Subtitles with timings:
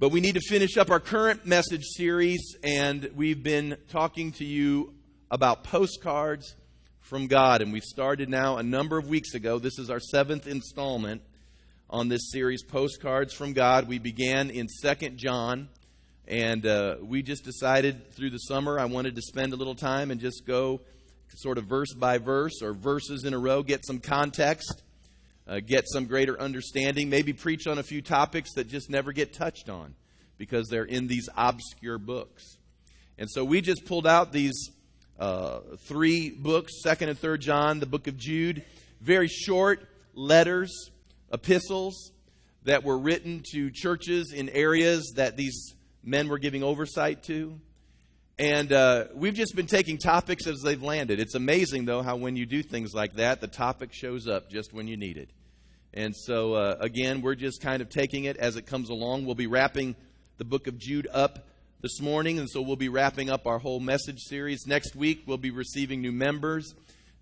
[0.00, 4.44] But we need to finish up our current message series, and we've been talking to
[4.44, 4.94] you
[5.28, 6.54] about postcards
[7.00, 7.62] from God.
[7.62, 9.58] And we started now a number of weeks ago.
[9.58, 11.22] This is our seventh installment
[11.90, 13.88] on this series, Postcards from God.
[13.88, 15.68] We began in Second John,
[16.28, 20.12] and uh, we just decided through the summer I wanted to spend a little time
[20.12, 20.80] and just go
[21.34, 24.84] sort of verse by verse or verses in a row, get some context
[25.48, 29.32] uh, get some greater understanding, maybe preach on a few topics that just never get
[29.32, 29.94] touched on
[30.36, 32.58] because they're in these obscure books.
[33.16, 34.70] And so we just pulled out these
[35.18, 38.62] uh, three books, 2nd and 3rd John, the book of Jude,
[39.00, 39.80] very short
[40.14, 40.90] letters,
[41.32, 42.12] epistles
[42.64, 45.74] that were written to churches in areas that these
[46.04, 47.58] men were giving oversight to.
[48.38, 51.18] And uh, we've just been taking topics as they've landed.
[51.18, 54.72] It's amazing, though, how when you do things like that, the topic shows up just
[54.72, 55.30] when you need it.
[55.98, 59.26] And so, uh, again, we're just kind of taking it as it comes along.
[59.26, 59.96] We'll be wrapping
[60.36, 61.48] the book of Jude up
[61.80, 64.64] this morning, and so we'll be wrapping up our whole message series.
[64.64, 66.72] Next week, we'll be receiving new members,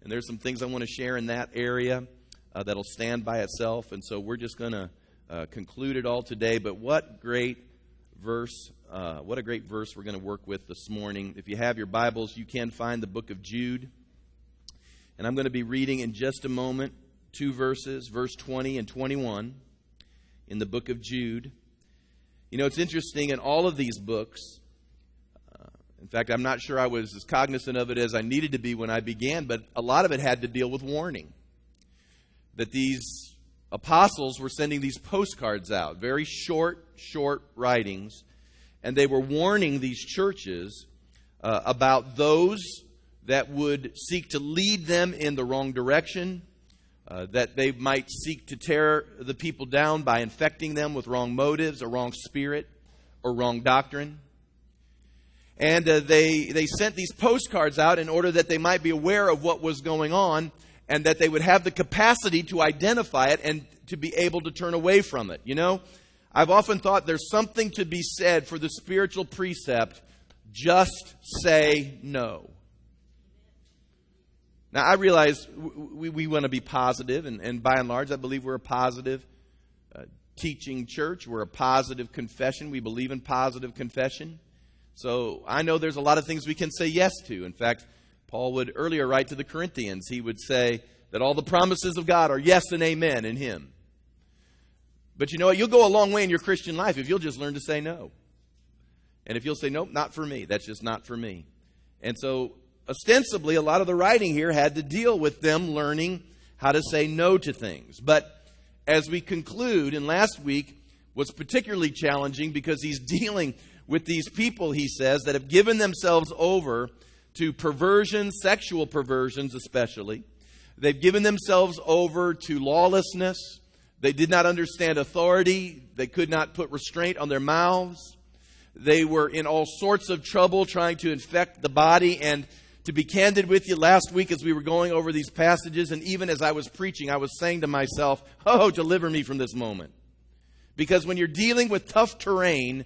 [0.03, 2.07] and there's some things I want to share in that area
[2.55, 3.93] uh, that'll stand by itself.
[3.93, 4.91] And so, we're just going to
[5.31, 6.59] uh, conclude it all today.
[6.59, 7.57] But what great
[8.23, 8.73] verse!
[8.93, 11.33] Uh, what a great verse we're going to work with this morning.
[11.39, 13.89] If you have your Bibles, you can find the book of Jude.
[15.17, 16.93] And I'm going to be reading in just a moment
[17.37, 19.55] two verses, verse 20 and 21
[20.49, 21.53] in the book of Jude.
[22.51, 24.41] You know, it's interesting in all of these books.
[25.53, 25.69] Uh,
[26.01, 28.59] in fact, I'm not sure I was as cognizant of it as I needed to
[28.59, 31.33] be when I began, but a lot of it had to deal with warning.
[32.55, 33.35] That these
[33.71, 38.23] apostles were sending these postcards out, very short, short writings,
[38.83, 40.87] and they were warning these churches
[41.43, 42.63] uh, about those
[43.25, 46.43] that would seek to lead them in the wrong direction
[47.09, 51.35] uh, that they might seek to tear the people down by infecting them with wrong
[51.35, 52.69] motives, a wrong spirit,
[53.23, 54.19] or wrong doctrine.
[55.59, 59.29] And uh, they, they sent these postcards out in order that they might be aware
[59.29, 60.53] of what was going on
[60.89, 64.51] and that they would have the capacity to identify it and to be able to
[64.51, 65.41] turn away from it.
[65.45, 65.81] You know,
[66.33, 70.03] I've often thought there's something to be said for the spiritual precept
[70.53, 72.51] just say no.
[74.73, 78.17] Now, I realize we, we want to be positive, and, and by and large, I
[78.17, 79.25] believe we're a positive
[79.95, 80.03] uh,
[80.37, 81.27] teaching church.
[81.27, 82.71] We're a positive confession.
[82.71, 84.39] We believe in positive confession.
[84.95, 87.45] So I know there's a lot of things we can say yes to.
[87.45, 87.87] In fact,
[88.27, 92.07] Paul would earlier write to the Corinthians, he would say that all the promises of
[92.07, 93.73] God are yes and amen in Him.
[95.17, 95.57] But you know what?
[95.57, 97.81] You'll go a long way in your Christian life if you'll just learn to say
[97.81, 98.11] no.
[99.27, 101.47] And if you'll say, nope, not for me, that's just not for me.
[102.03, 102.53] And so
[102.89, 106.23] ostensibly, a lot of the writing here had to deal with them learning
[106.57, 108.01] how to say no to things.
[108.01, 108.47] But
[108.87, 110.83] as we conclude, and last week
[111.15, 113.55] was particularly challenging because he's dealing
[113.87, 116.91] with these people, he says, that have given themselves over
[117.35, 120.25] to perversion, sexual perversions especially.
[120.79, 123.61] They've given themselves over to lawlessness.
[124.01, 125.83] They did not understand authority.
[125.95, 128.17] They could not put restraint on their mouths.
[128.75, 132.21] They were in all sorts of trouble trying to infect the body.
[132.21, 132.47] And
[132.87, 136.03] to be candid with you, last week as we were going over these passages, and
[136.05, 139.55] even as I was preaching, I was saying to myself, Oh, deliver me from this
[139.55, 139.93] moment.
[140.77, 142.85] Because when you're dealing with tough terrain,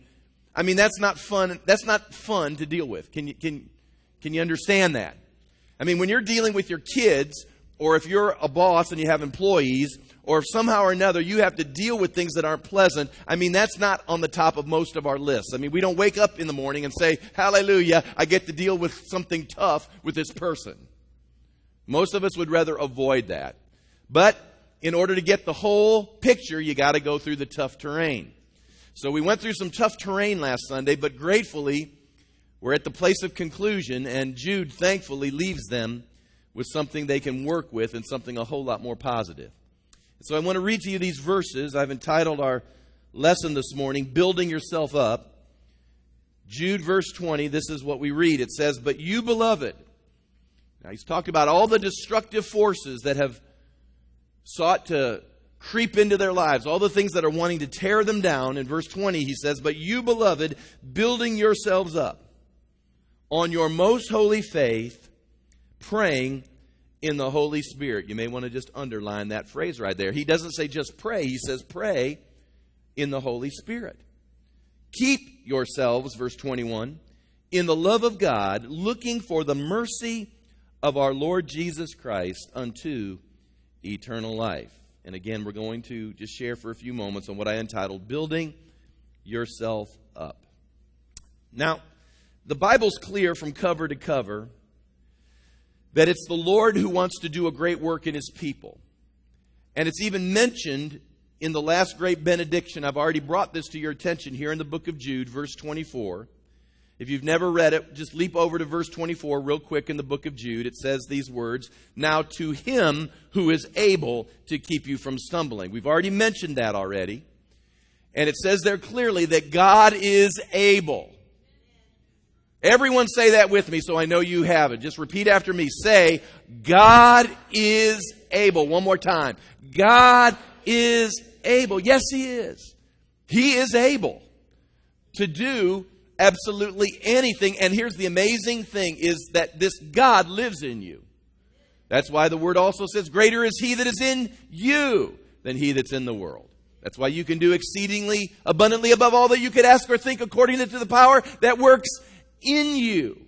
[0.56, 1.60] I mean, that's not fun.
[1.66, 3.12] That's not fun to deal with.
[3.12, 3.68] Can you, can,
[4.22, 5.16] can you understand that?
[5.78, 7.44] I mean, when you're dealing with your kids,
[7.78, 11.38] or if you're a boss and you have employees, or if somehow or another you
[11.38, 14.56] have to deal with things that aren't pleasant, I mean, that's not on the top
[14.56, 15.52] of most of our lists.
[15.54, 18.52] I mean, we don't wake up in the morning and say, Hallelujah, I get to
[18.52, 20.76] deal with something tough with this person.
[21.86, 23.56] Most of us would rather avoid that.
[24.08, 24.36] But
[24.82, 28.32] in order to get the whole picture, you got to go through the tough terrain.
[28.94, 31.92] So we went through some tough terrain last Sunday, but gratefully,
[32.60, 36.04] we're at the place of conclusion, and Jude thankfully leaves them
[36.54, 39.52] with something they can work with and something a whole lot more positive.
[40.22, 41.74] So I want to read to you these verses.
[41.74, 42.62] I've entitled our
[43.14, 45.34] lesson this morning, Building Yourself Up.
[46.46, 48.40] Jude, verse 20, this is what we read.
[48.40, 49.74] It says, But you, beloved,
[50.84, 53.40] now he's talked about all the destructive forces that have
[54.44, 55.22] sought to
[55.58, 58.58] creep into their lives, all the things that are wanting to tear them down.
[58.58, 60.56] In verse 20, he says, But you, beloved,
[60.92, 62.20] building yourselves up
[63.30, 65.08] on your most holy faith,
[65.78, 66.44] praying
[67.02, 68.08] in the Holy Spirit.
[68.08, 70.12] You may want to just underline that phrase right there.
[70.12, 72.18] He doesn't say just pray, he says pray
[72.96, 73.98] in the Holy Spirit.
[74.92, 76.98] Keep yourselves, verse 21,
[77.52, 80.30] in the love of God, looking for the mercy
[80.82, 83.18] of our Lord Jesus Christ unto
[83.84, 84.72] eternal life.
[85.04, 88.06] And again, we're going to just share for a few moments on what I entitled
[88.06, 88.54] Building
[89.24, 90.44] yourself up.
[91.52, 91.80] Now,
[92.46, 94.48] the Bible's clear from cover to cover
[95.94, 98.78] that it's the Lord who wants to do a great work in his people.
[99.76, 101.00] And it's even mentioned
[101.40, 102.84] in the last great benediction.
[102.84, 106.28] I've already brought this to your attention here in the book of Jude, verse 24.
[106.98, 110.02] If you've never read it, just leap over to verse 24 real quick in the
[110.02, 110.66] book of Jude.
[110.66, 115.70] It says these words Now to him who is able to keep you from stumbling.
[115.70, 117.24] We've already mentioned that already.
[118.14, 121.10] And it says there clearly that God is able.
[122.62, 124.78] Everyone say that with me so I know you have it.
[124.78, 125.68] Just repeat after me.
[125.70, 126.22] Say,
[126.62, 128.66] God is able.
[128.66, 129.36] One more time.
[129.74, 130.36] God
[130.66, 131.80] is able.
[131.80, 132.74] Yes, He is.
[133.28, 134.22] He is able
[135.14, 135.86] to do
[136.18, 137.58] absolutely anything.
[137.58, 141.02] And here's the amazing thing is that this God lives in you.
[141.88, 145.72] That's why the word also says, Greater is he that is in you than he
[145.72, 146.48] that's in the world.
[146.82, 150.20] That's why you can do exceedingly abundantly above all that you could ask or think
[150.20, 151.88] according to the power that works
[152.42, 153.20] in you.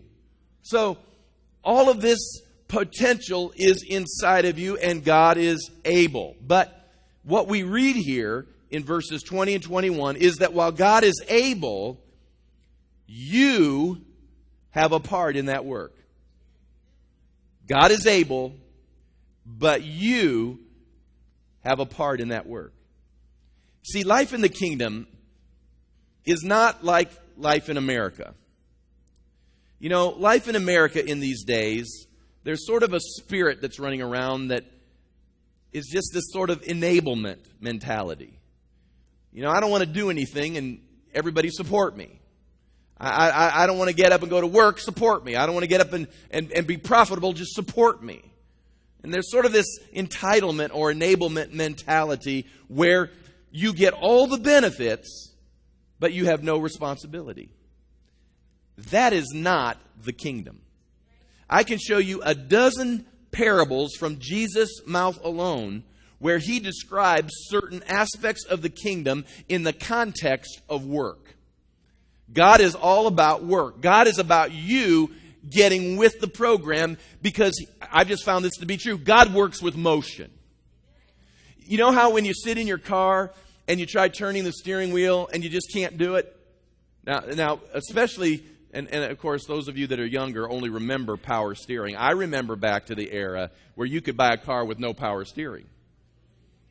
[0.63, 0.99] So,
[1.65, 2.19] all of this
[2.69, 6.37] potential is inside of you, and God is able.
[6.41, 6.89] But
[7.23, 12.01] what we read here in verses 20 and 21 is that while God is able,
[13.07, 14.01] you
[14.71, 15.95] have a part in that work.
[17.67, 18.55] God is able,
[19.45, 20.59] but you
[21.61, 22.73] have a part in that work.
[23.85, 25.07] See, life in the kingdom
[26.25, 28.35] is not like life in America.
[29.83, 32.07] You know, life in America in these days,
[32.45, 34.65] there's sort of a spirit that's running around that
[35.73, 38.39] is just this sort of enablement mentality.
[39.33, 40.81] You know, I don't want to do anything and
[41.13, 42.21] everybody support me.
[42.97, 45.35] I, I, I don't want to get up and go to work, support me.
[45.35, 48.23] I don't want to get up and, and, and be profitable, just support me.
[49.03, 53.11] And there's sort of this entitlement or enablement mentality where
[53.51, 55.35] you get all the benefits,
[55.99, 57.51] but you have no responsibility.
[58.77, 60.61] That is not the kingdom.
[61.49, 65.85] I can show you a dozen parables from Jesus' mouth alone
[66.19, 71.35] where he describes certain aspects of the kingdom in the context of work.
[72.33, 73.81] God is all about work.
[73.81, 75.11] God is about you
[75.49, 77.53] getting with the program because
[77.91, 78.97] I've just found this to be true.
[78.97, 80.31] God works with motion.
[81.59, 83.33] You know how when you sit in your car
[83.67, 86.37] and you try turning the steering wheel and you just can't do it?
[87.05, 91.17] Now, now especially, and, and of course, those of you that are younger only remember
[91.17, 91.95] power steering.
[91.95, 95.25] I remember back to the era where you could buy a car with no power
[95.25, 95.67] steering.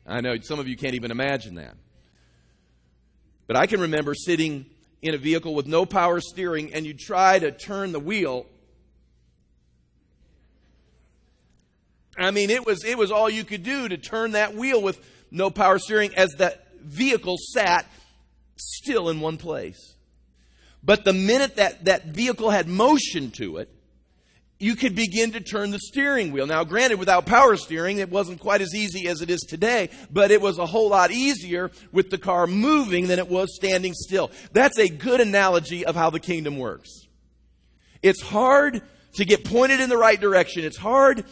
[0.06, 1.76] I know some of you can't even imagine that.
[3.46, 4.66] But I can remember sitting
[5.00, 8.46] in a vehicle with no power steering and you try to turn the wheel.
[12.16, 15.00] I mean, it was, it was all you could do to turn that wheel with
[15.30, 17.86] no power steering as that vehicle sat
[18.56, 19.91] still in one place.
[20.82, 23.68] But the minute that that vehicle had motion to it,
[24.58, 26.46] you could begin to turn the steering wheel.
[26.46, 30.30] Now, granted, without power steering, it wasn't quite as easy as it is today, but
[30.30, 34.30] it was a whole lot easier with the car moving than it was standing still.
[34.52, 36.90] That's a good analogy of how the kingdom works.
[38.02, 38.82] It's hard
[39.14, 40.64] to get pointed in the right direction.
[40.64, 41.24] It's hard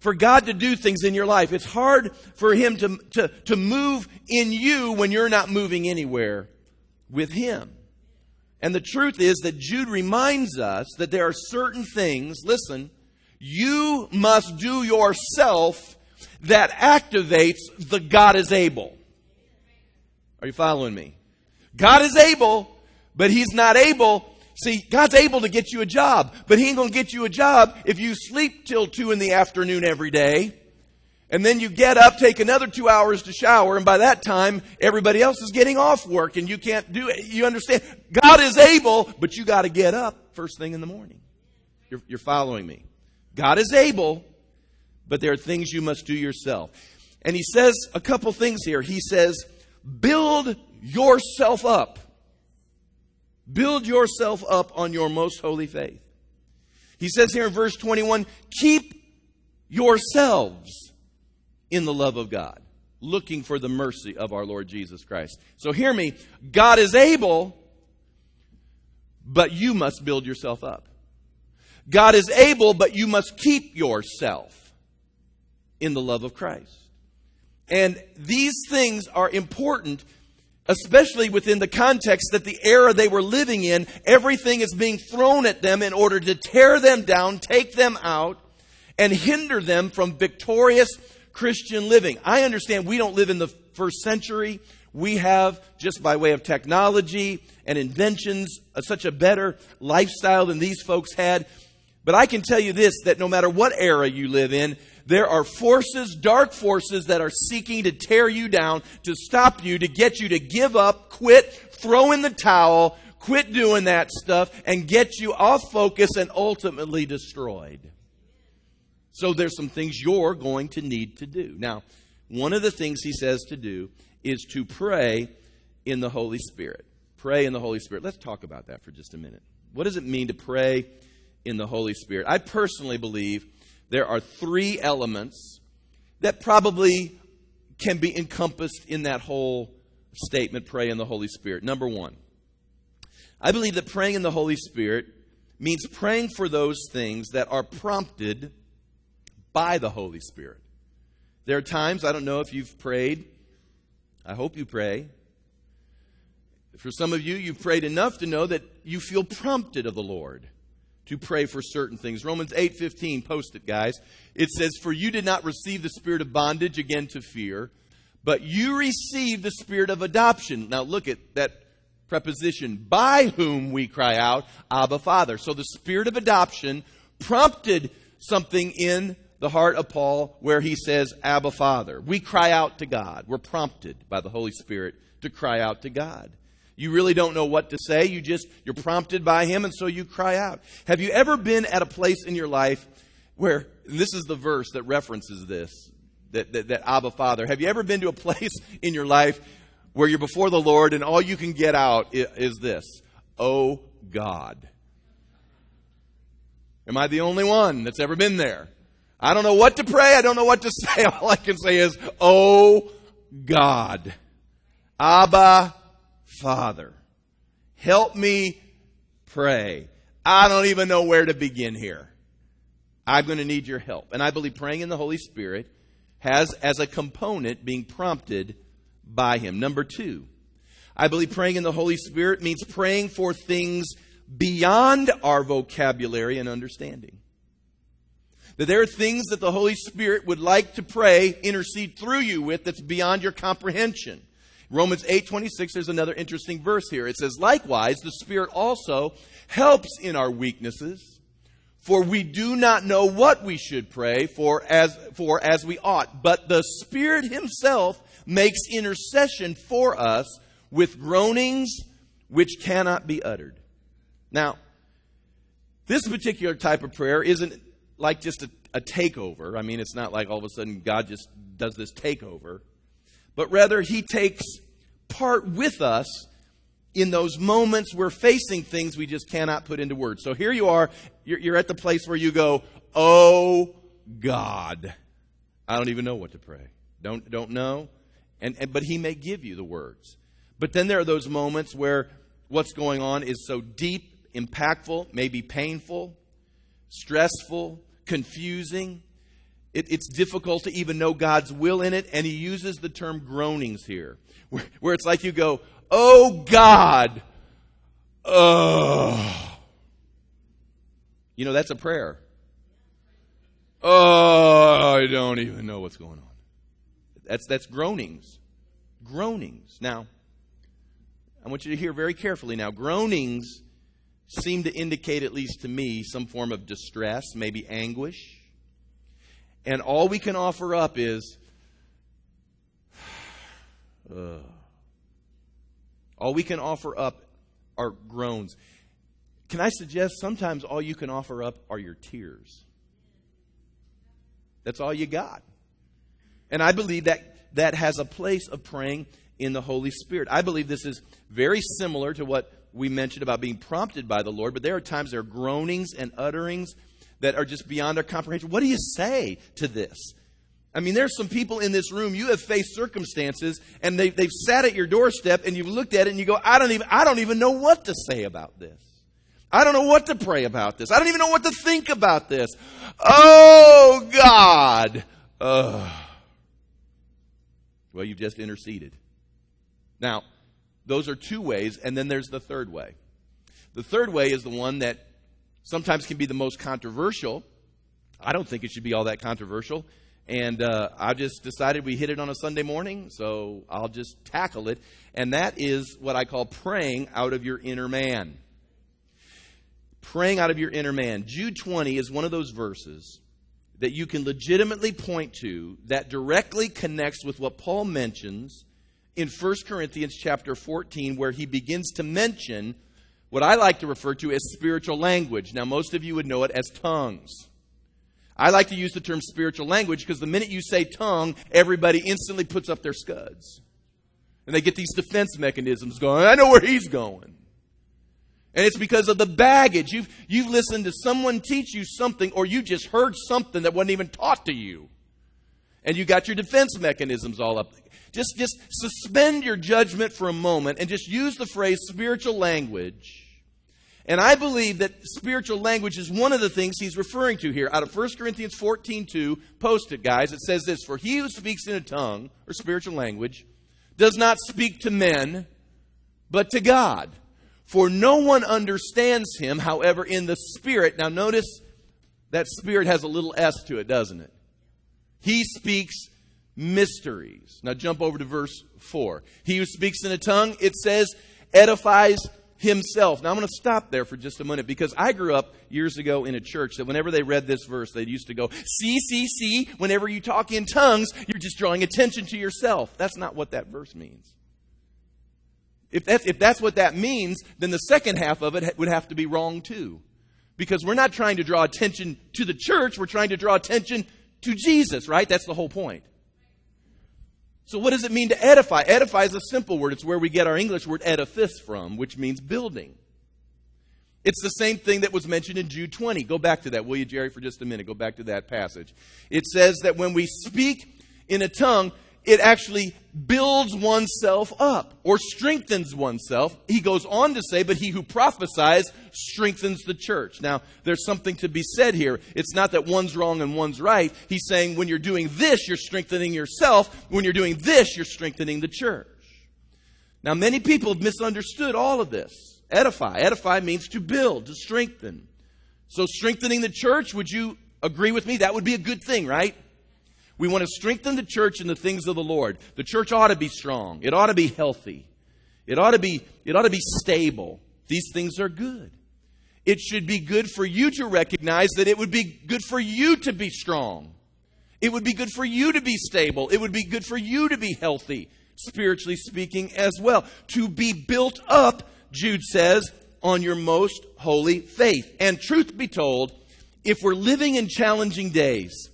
[0.00, 1.52] for God to do things in your life.
[1.52, 6.48] It's hard for Him to, to, to move in you when you're not moving anywhere
[7.08, 7.70] with Him.
[8.64, 12.88] And the truth is that Jude reminds us that there are certain things, listen,
[13.38, 15.98] you must do yourself
[16.40, 18.96] that activates the God is able.
[20.40, 21.14] Are you following me?
[21.76, 22.74] God is able,
[23.14, 24.34] but He's not able.
[24.54, 27.26] See, God's able to get you a job, but He ain't going to get you
[27.26, 30.54] a job if you sleep till 2 in the afternoon every day
[31.34, 34.62] and then you get up, take another two hours to shower, and by that time,
[34.80, 37.26] everybody else is getting off work and you can't do it.
[37.26, 37.82] You understand?
[38.12, 41.20] God is able, but you got to get up first thing in the morning.
[41.90, 42.84] You're, you're following me.
[43.34, 44.24] God is able,
[45.08, 46.70] but there are things you must do yourself.
[47.22, 48.80] And he says a couple things here.
[48.80, 49.44] He says,
[49.98, 51.98] build yourself up.
[53.52, 56.00] Build yourself up on your most holy faith.
[56.98, 59.02] He says here in verse 21, keep
[59.68, 60.83] yourselves
[61.74, 62.60] in the love of God,
[63.00, 65.40] looking for the mercy of our Lord Jesus Christ.
[65.56, 66.14] So hear me
[66.52, 67.56] God is able,
[69.26, 70.86] but you must build yourself up.
[71.90, 74.72] God is able, but you must keep yourself
[75.80, 76.78] in the love of Christ.
[77.68, 80.04] And these things are important,
[80.68, 85.44] especially within the context that the era they were living in, everything is being thrown
[85.44, 88.38] at them in order to tear them down, take them out,
[88.98, 90.88] and hinder them from victorious
[91.34, 92.16] Christian living.
[92.24, 94.60] I understand we don't live in the first century.
[94.94, 100.60] we have, just by way of technology and inventions, a, such a better lifestyle than
[100.60, 101.46] these folks had.
[102.04, 104.76] But I can tell you this that no matter what era you live in,
[105.06, 109.78] there are forces, dark forces, that are seeking to tear you down, to stop you,
[109.78, 114.62] to get you to give up, quit, throw in the towel, quit doing that stuff,
[114.64, 117.80] and get you off focus and ultimately destroyed.
[119.14, 121.54] So there's some things you're going to need to do.
[121.56, 121.84] Now,
[122.28, 123.90] one of the things he says to do
[124.24, 125.28] is to pray
[125.86, 126.84] in the Holy Spirit.
[127.16, 128.02] Pray in the Holy Spirit.
[128.02, 129.42] Let's talk about that for just a minute.
[129.72, 130.86] What does it mean to pray
[131.44, 132.26] in the Holy Spirit?
[132.28, 133.46] I personally believe
[133.88, 135.60] there are three elements
[136.20, 137.20] that probably
[137.78, 139.72] can be encompassed in that whole
[140.12, 141.62] statement pray in the Holy Spirit.
[141.62, 142.16] Number one,
[143.40, 145.06] I believe that praying in the Holy Spirit
[145.60, 148.50] means praying for those things that are prompted
[149.54, 150.58] by the Holy Spirit.
[151.46, 153.24] There are times, I don't know if you've prayed,
[154.26, 155.06] I hope you pray.
[156.76, 160.02] For some of you, you've prayed enough to know that you feel prompted of the
[160.02, 160.48] Lord
[161.06, 162.24] to pray for certain things.
[162.24, 164.00] Romans 8:15 post it guys.
[164.34, 167.70] It says for you did not receive the spirit of bondage again to fear,
[168.24, 170.68] but you received the spirit of adoption.
[170.68, 171.62] Now look at that
[172.08, 175.38] preposition by whom we cry out Abba Father.
[175.38, 176.84] So the spirit of adoption
[177.18, 182.00] prompted something in the heart of Paul where he says, Abba, Father.
[182.00, 183.26] We cry out to God.
[183.26, 186.32] We're prompted by the Holy Spirit to cry out to God.
[186.76, 188.06] You really don't know what to say.
[188.06, 190.60] You just, you're prompted by Him, and so you cry out.
[190.86, 192.86] Have you ever been at a place in your life
[193.36, 195.90] where, this is the verse that references this,
[196.30, 197.46] that, that, that Abba Father.
[197.46, 199.38] Have you ever been to a place in your life
[199.92, 203.02] where you're before the Lord and all you can get out is, is this?
[203.38, 204.70] Oh God.
[206.88, 208.68] Am I the only one that's ever been there?
[209.24, 210.16] I don't know what to pray.
[210.16, 211.04] I don't know what to say.
[211.04, 212.90] All I can say is, Oh
[213.44, 214.12] God,
[215.00, 215.74] Abba
[216.26, 216.92] Father,
[217.76, 218.60] help me
[219.26, 219.88] pray.
[220.26, 222.10] I don't even know where to begin here.
[223.06, 224.12] I'm going to need your help.
[224.12, 225.70] And I believe praying in the Holy Spirit
[226.18, 228.56] has as a component being prompted
[229.06, 229.58] by Him.
[229.58, 230.26] Number two,
[230.96, 233.86] I believe praying in the Holy Spirit means praying for things
[234.34, 237.18] beyond our vocabulary and understanding.
[238.56, 242.40] That there are things that the Holy Spirit would like to pray, intercede through you
[242.40, 244.22] with that's beyond your comprehension.
[244.70, 247.06] Romans 8:26 there's another interesting verse here.
[247.06, 249.14] It says likewise the Spirit also
[249.48, 251.20] helps in our weaknesses
[251.80, 256.22] for we do not know what we should pray for as for as we ought
[256.22, 261.70] but the Spirit himself makes intercession for us with groanings
[262.28, 263.60] which cannot be uttered.
[264.30, 264.56] Now
[265.86, 267.60] this particular type of prayer isn't
[267.96, 269.58] like just a, a takeover.
[269.58, 272.60] I mean, it's not like all of a sudden God just does this takeover,
[273.36, 274.42] but rather He takes
[275.08, 276.26] part with us
[276.94, 280.22] in those moments we're facing things we just cannot put into words.
[280.22, 280.90] So here you are,
[281.24, 282.62] you're, you're, at the place where you go,
[282.94, 283.74] Oh
[284.20, 284.94] God,
[285.66, 286.68] I don't even know what to pray.
[287.02, 287.88] Don't, don't know.
[288.40, 290.16] And, and, but He may give you the words.
[290.58, 292.08] But then there are those moments where
[292.48, 296.16] what's going on is so deep, impactful, maybe painful,
[296.94, 299.02] stressful, confusing.
[299.72, 303.20] It, it's difficult to even know God's will in it, and he uses the term
[303.26, 304.18] groanings here,
[304.50, 305.60] where, where it's like you go,
[305.90, 307.22] Oh God,
[308.24, 309.50] oh.
[311.36, 312.18] You know, that's a prayer.
[313.82, 316.34] Oh, I don't even know what's going on.
[317.26, 318.38] That's, that's groanings.
[319.02, 319.78] Groanings.
[319.80, 320.06] Now,
[321.44, 322.70] I want you to hear very carefully now.
[322.70, 323.62] Groanings
[324.28, 328.40] seem to indicate, at least to me, some form of distress, maybe anguish.
[329.66, 331.38] And all we can offer up is,
[334.14, 334.38] uh,
[336.18, 337.22] all we can offer up
[337.76, 338.56] are groans.
[339.48, 342.64] Can I suggest sometimes all you can offer up are your tears?
[344.64, 345.42] That's all you got.
[346.50, 349.06] And I believe that that has a place of praying
[349.38, 350.28] in the Holy Spirit.
[350.30, 354.32] I believe this is very similar to what we mentioned about being prompted by the
[354.32, 356.74] Lord, but there are times there are groanings and utterings
[357.20, 358.50] that are just beyond our comprehension.
[358.50, 360.12] What do you say to this?
[360.74, 364.30] I mean, there's some people in this room, you have faced circumstances and they, they've
[364.30, 366.88] sat at your doorstep and you've looked at it and you go, I don't even,
[366.90, 368.80] I don't even know what to say about this.
[369.52, 370.90] I don't know what to pray about this.
[370.90, 372.50] I don't even know what to think about this.
[372.98, 375.04] Oh God.
[375.40, 375.90] Ugh.
[377.92, 378.92] Well, you've just interceded.
[380.00, 380.24] Now,
[380.86, 382.94] those are two ways, and then there's the third way.
[383.74, 385.06] The third way is the one that
[385.62, 387.42] sometimes can be the most controversial.
[388.20, 389.84] I don't think it should be all that controversial.
[390.26, 394.24] And uh, I just decided we hit it on a Sunday morning, so I'll just
[394.24, 394.78] tackle it.
[395.14, 398.38] And that is what I call praying out of your inner man.
[400.00, 401.24] Praying out of your inner man.
[401.26, 403.20] Jude 20 is one of those verses
[403.80, 408.64] that you can legitimately point to that directly connects with what Paul mentions
[409.16, 412.74] in 1 Corinthians chapter 14, where he begins to mention
[413.30, 415.54] what I like to refer to as spiritual language.
[415.54, 417.48] Now, most of you would know it as tongues.
[418.36, 422.00] I like to use the term spiritual language because the minute you say tongue, everybody
[422.00, 423.60] instantly puts up their scuds.
[424.46, 426.26] And they get these defense mechanisms going.
[426.26, 427.34] I know where he's going.
[428.54, 429.92] And it's because of the baggage.
[429.92, 433.90] You've, you've listened to someone teach you something, or you just heard something that wasn't
[433.90, 434.88] even taught to you.
[435.84, 437.72] And you got your defense mechanisms all up.
[438.14, 443.24] Just, just suspend your judgment for a moment and just use the phrase spiritual language
[444.06, 447.70] and I believe that spiritual language is one of the things he's referring to here.
[447.72, 450.32] Out of 1 Corinthians 14 2, post it, guys.
[450.32, 453.46] It says this For he who speaks in a tongue, or spiritual language,
[453.96, 455.46] does not speak to men,
[456.30, 457.10] but to God.
[457.64, 460.98] For no one understands him, however, in the Spirit.
[460.98, 461.60] Now, notice
[462.30, 464.32] that Spirit has a little S to it, doesn't it?
[465.22, 465.94] He speaks
[466.56, 467.60] mysteries.
[467.62, 469.22] Now, jump over to verse 4.
[469.44, 471.14] He who speaks in a tongue, it says,
[471.52, 472.18] edifies
[472.56, 473.22] himself.
[473.22, 475.98] Now I'm going to stop there for just a minute because I grew up years
[475.98, 478.98] ago in a church that whenever they read this verse, they used to go, see,
[478.98, 482.96] see, see, whenever you talk in tongues, you're just drawing attention to yourself.
[482.96, 484.34] That's not what that verse means.
[485.90, 489.08] If that's, if that's what that means, then the second half of it would have
[489.08, 490.00] to be wrong too.
[490.56, 494.06] Because we're not trying to draw attention to the church, we're trying to draw attention
[494.42, 495.28] to Jesus, right?
[495.28, 496.04] That's the whole point.
[497.66, 498.82] So, what does it mean to edify?
[498.82, 499.92] Edify is a simple word.
[499.92, 502.94] It's where we get our English word edifice from, which means building.
[504.24, 506.24] It's the same thing that was mentioned in Jude 20.
[506.24, 507.86] Go back to that, will you, Jerry, for just a minute?
[507.86, 508.94] Go back to that passage.
[509.30, 511.92] It says that when we speak in a tongue,
[512.24, 512.94] it actually
[513.26, 516.56] builds oneself up or strengthens oneself.
[516.66, 520.40] He goes on to say, but he who prophesies strengthens the church.
[520.40, 522.20] Now, there's something to be said here.
[522.34, 524.12] It's not that one's wrong and one's right.
[524.28, 527.06] He's saying when you're doing this, you're strengthening yourself.
[527.08, 529.08] When you're doing this, you're strengthening the church.
[530.22, 532.32] Now, many people have misunderstood all of this.
[532.70, 533.18] Edify.
[533.18, 535.28] Edify means to build, to strengthen.
[535.88, 538.38] So, strengthening the church, would you agree with me?
[538.38, 539.54] That would be a good thing, right?
[540.36, 542.58] We want to strengthen the church in the things of the Lord.
[542.74, 544.00] The church ought to be strong.
[544.02, 545.06] It ought to be healthy.
[545.66, 547.60] It ought to be, it ought to be stable.
[547.86, 548.90] These things are good.
[549.64, 553.16] It should be good for you to recognize that it would be good for you
[553.16, 554.12] to be strong.
[554.80, 556.50] It would be good for you to be stable.
[556.50, 560.24] It would be good for you to be healthy, spiritually speaking, as well.
[560.48, 562.90] To be built up, Jude says,
[563.22, 565.16] on your most holy faith.
[565.18, 566.32] And truth be told,
[566.84, 568.90] if we're living in challenging days,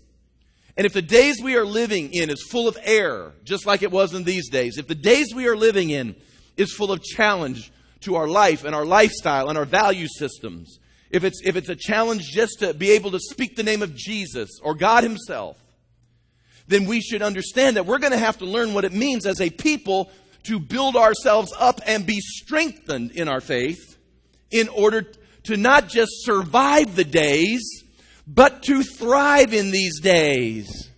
[0.77, 3.91] and if the days we are living in is full of error, just like it
[3.91, 6.15] was in these days, if the days we are living in
[6.57, 10.79] is full of challenge to our life and our lifestyle and our value systems,
[11.11, 13.95] if it's, if it's a challenge just to be able to speak the name of
[13.95, 15.59] Jesus or God Himself,
[16.69, 19.41] then we should understand that we're going to have to learn what it means as
[19.41, 20.11] a people
[20.45, 23.99] to build ourselves up and be strengthened in our faith
[24.51, 25.03] in order
[25.45, 27.61] to not just survive the days,
[28.33, 30.88] but to thrive in these days.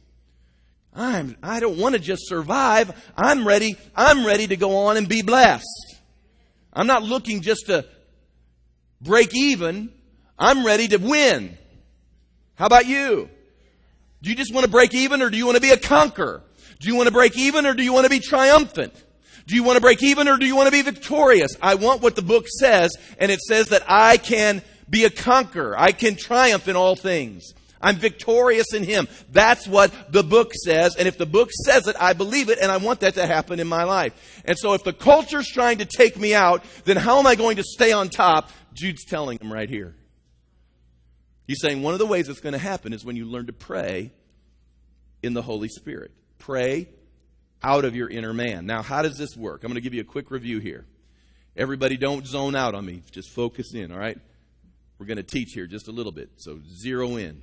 [0.95, 3.11] I'm, I don't want to just survive.
[3.16, 3.77] I'm ready.
[3.97, 5.97] I'm ready to go on and be blessed.
[6.75, 7.87] I'm not looking just to
[9.01, 9.90] break even.
[10.38, 11.57] I'm ready to win.
[12.57, 13.31] How about you?
[14.21, 16.42] Do you just want to break even or do you want to be a conqueror?
[16.81, 18.92] Do you want to break even or do you want to be triumphant?
[19.47, 21.57] Do you want to break even or do you want to be victorious?
[21.62, 25.74] I want what the book says, and it says that I can be a conqueror.
[25.76, 27.55] I can triumph in all things.
[27.81, 29.09] I'm victorious in Him.
[29.33, 30.94] That's what the book says.
[30.94, 33.59] And if the book says it, I believe it, and I want that to happen
[33.59, 34.42] in my life.
[34.44, 37.57] And so if the culture's trying to take me out, then how am I going
[37.57, 38.50] to stay on top?
[38.74, 39.96] Jude's telling him right here.
[41.46, 43.52] He's saying one of the ways it's going to happen is when you learn to
[43.52, 44.12] pray
[45.22, 46.12] in the Holy Spirit.
[46.38, 46.88] Pray
[47.62, 48.66] out of your inner man.
[48.66, 49.64] Now, how does this work?
[49.64, 50.85] I'm going to give you a quick review here.
[51.57, 53.02] Everybody, don't zone out on me.
[53.11, 54.18] Just focus in, all right?
[55.03, 57.43] We're going to teach here just a little bit, so zero in.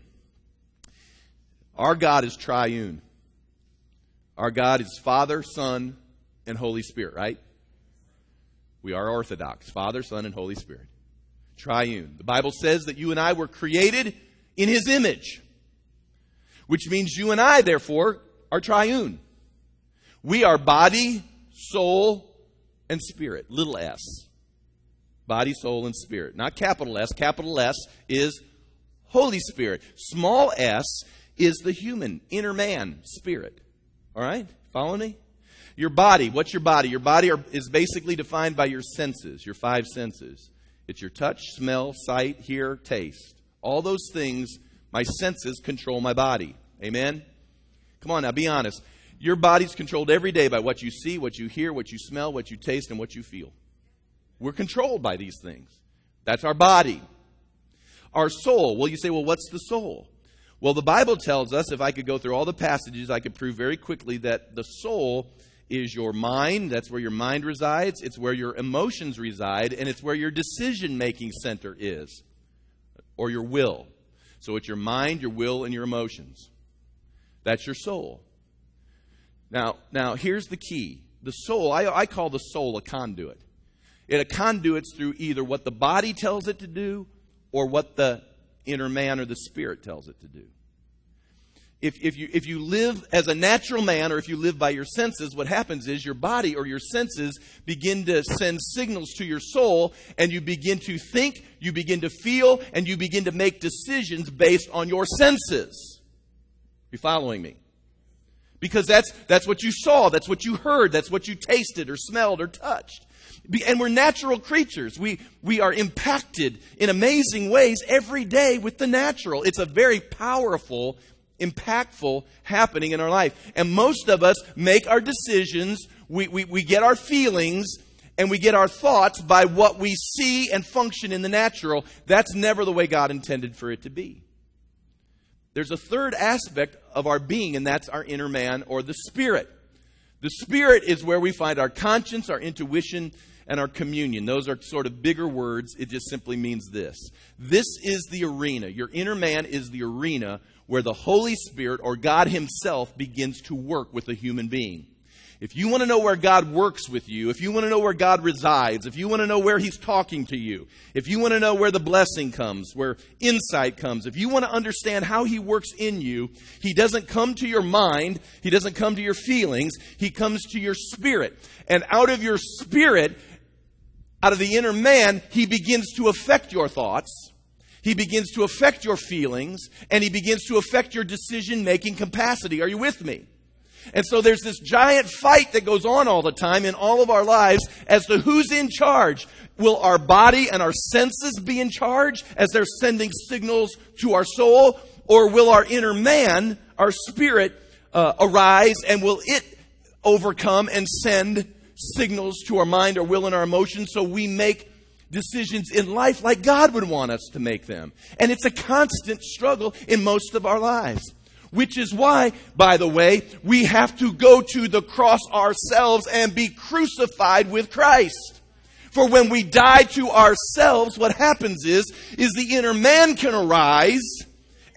[1.75, 3.01] Our God is triune.
[4.37, 5.97] Our God is Father, Son,
[6.47, 7.37] and Holy Spirit, right?
[8.81, 10.85] We are Orthodox Father, Son, and Holy Spirit.
[11.57, 12.15] Triune.
[12.17, 14.15] The Bible says that you and I were created
[14.55, 15.41] in His image,
[16.67, 18.21] which means you and I, therefore,
[18.53, 19.19] are triune.
[20.23, 22.33] We are body, soul,
[22.87, 24.28] and spirit, little s
[25.29, 26.35] body, soul, and spirit.
[26.35, 27.13] Not capital S.
[27.13, 27.75] Capital S
[28.09, 28.41] is
[29.05, 29.81] Holy Spirit.
[29.95, 31.03] Small s
[31.37, 33.61] is the human, inner man, spirit.
[34.13, 34.45] All right?
[34.73, 35.15] Follow me?
[35.77, 36.89] Your body, what's your body?
[36.89, 40.51] Your body are, is basically defined by your senses, your five senses.
[40.89, 43.35] It's your touch, smell, sight, hear, taste.
[43.61, 44.57] All those things,
[44.91, 46.55] my senses control my body.
[46.83, 47.23] Amen?
[48.01, 48.81] Come on now, be honest.
[49.19, 52.33] Your body's controlled every day by what you see, what you hear, what you smell,
[52.33, 53.53] what you taste, and what you feel.
[54.39, 55.69] We're controlled by these things.
[56.25, 57.01] That's our body.
[58.13, 58.77] Our soul.
[58.77, 60.07] Well, you say, well, what's the soul?
[60.61, 63.35] Well, the Bible tells us, if I could go through all the passages, I could
[63.35, 65.31] prove very quickly that the soul
[65.69, 66.71] is your mind.
[66.71, 68.01] That's where your mind resides.
[68.01, 72.23] It's where your emotions reside, and it's where your decision making center is,
[73.15, 73.87] or your will.
[74.39, 76.49] So it's your mind, your will, and your emotions.
[77.43, 78.21] That's your soul.
[79.51, 81.03] Now, now here's the key.
[81.23, 83.41] The soul, I, I call the soul a conduit.
[84.09, 87.07] It conduits through either what the body tells it to do
[87.51, 88.23] or what the
[88.65, 90.45] inner man or the spirit tells it to do.
[91.81, 94.71] If, if, you, if you live as a natural man or if you live by
[94.71, 99.23] your senses, what happens is your body or your senses begin to send signals to
[99.23, 103.31] your soul, and you begin to think, you begin to feel, and you begin to
[103.31, 106.01] make decisions based on your senses.
[106.91, 107.55] You following me?
[108.59, 111.95] Because that's, that's what you saw, that's what you heard, that's what you tasted or
[111.95, 113.05] smelled or touched.
[113.65, 114.99] And we're natural creatures.
[114.99, 119.43] We, we are impacted in amazing ways every day with the natural.
[119.43, 120.97] It's a very powerful,
[121.39, 123.51] impactful happening in our life.
[123.55, 127.67] And most of us make our decisions, we, we, we get our feelings,
[128.19, 131.85] and we get our thoughts by what we see and function in the natural.
[132.05, 134.23] That's never the way God intended for it to be.
[135.53, 139.49] There's a third aspect of our being, and that's our inner man or the spirit.
[140.21, 143.13] The spirit is where we find our conscience, our intuition,
[143.49, 144.25] and our communion.
[144.25, 145.75] Those are sort of bigger words.
[145.77, 146.95] It just simply means this.
[147.37, 148.67] This is the arena.
[148.67, 153.55] Your inner man is the arena where the Holy Spirit or God Himself begins to
[153.55, 154.85] work with a human being.
[155.41, 157.79] If you want to know where God works with you, if you want to know
[157.79, 161.19] where God resides, if you want to know where He's talking to you, if you
[161.19, 165.05] want to know where the blessing comes, where insight comes, if you want to understand
[165.05, 166.29] how He works in you,
[166.61, 170.59] He doesn't come to your mind, He doesn't come to your feelings, He comes to
[170.59, 171.37] your spirit.
[171.69, 173.17] And out of your spirit,
[174.21, 177.31] out of the inner man, He begins to affect your thoughts.
[177.81, 182.61] He begins to affect your feelings and he begins to affect your decision making capacity.
[182.61, 183.25] Are you with me?
[183.93, 187.09] And so there's this giant fight that goes on all the time in all of
[187.09, 189.27] our lives as to who's in charge.
[189.57, 194.25] Will our body and our senses be in charge as they're sending signals to our
[194.25, 194.79] soul?
[195.05, 197.53] Or will our inner man, our spirit,
[197.93, 199.57] uh, arise and will it
[200.03, 204.71] overcome and send signals to our mind, our will, and our emotions so we make
[205.11, 207.93] decisions in life like God would want us to make them?
[208.19, 211.13] And it's a constant struggle in most of our lives.
[211.51, 216.35] Which is why, by the way, we have to go to the cross ourselves and
[216.35, 218.41] be crucified with Christ.
[218.91, 224.03] For when we die to ourselves, what happens is, is the inner man can arise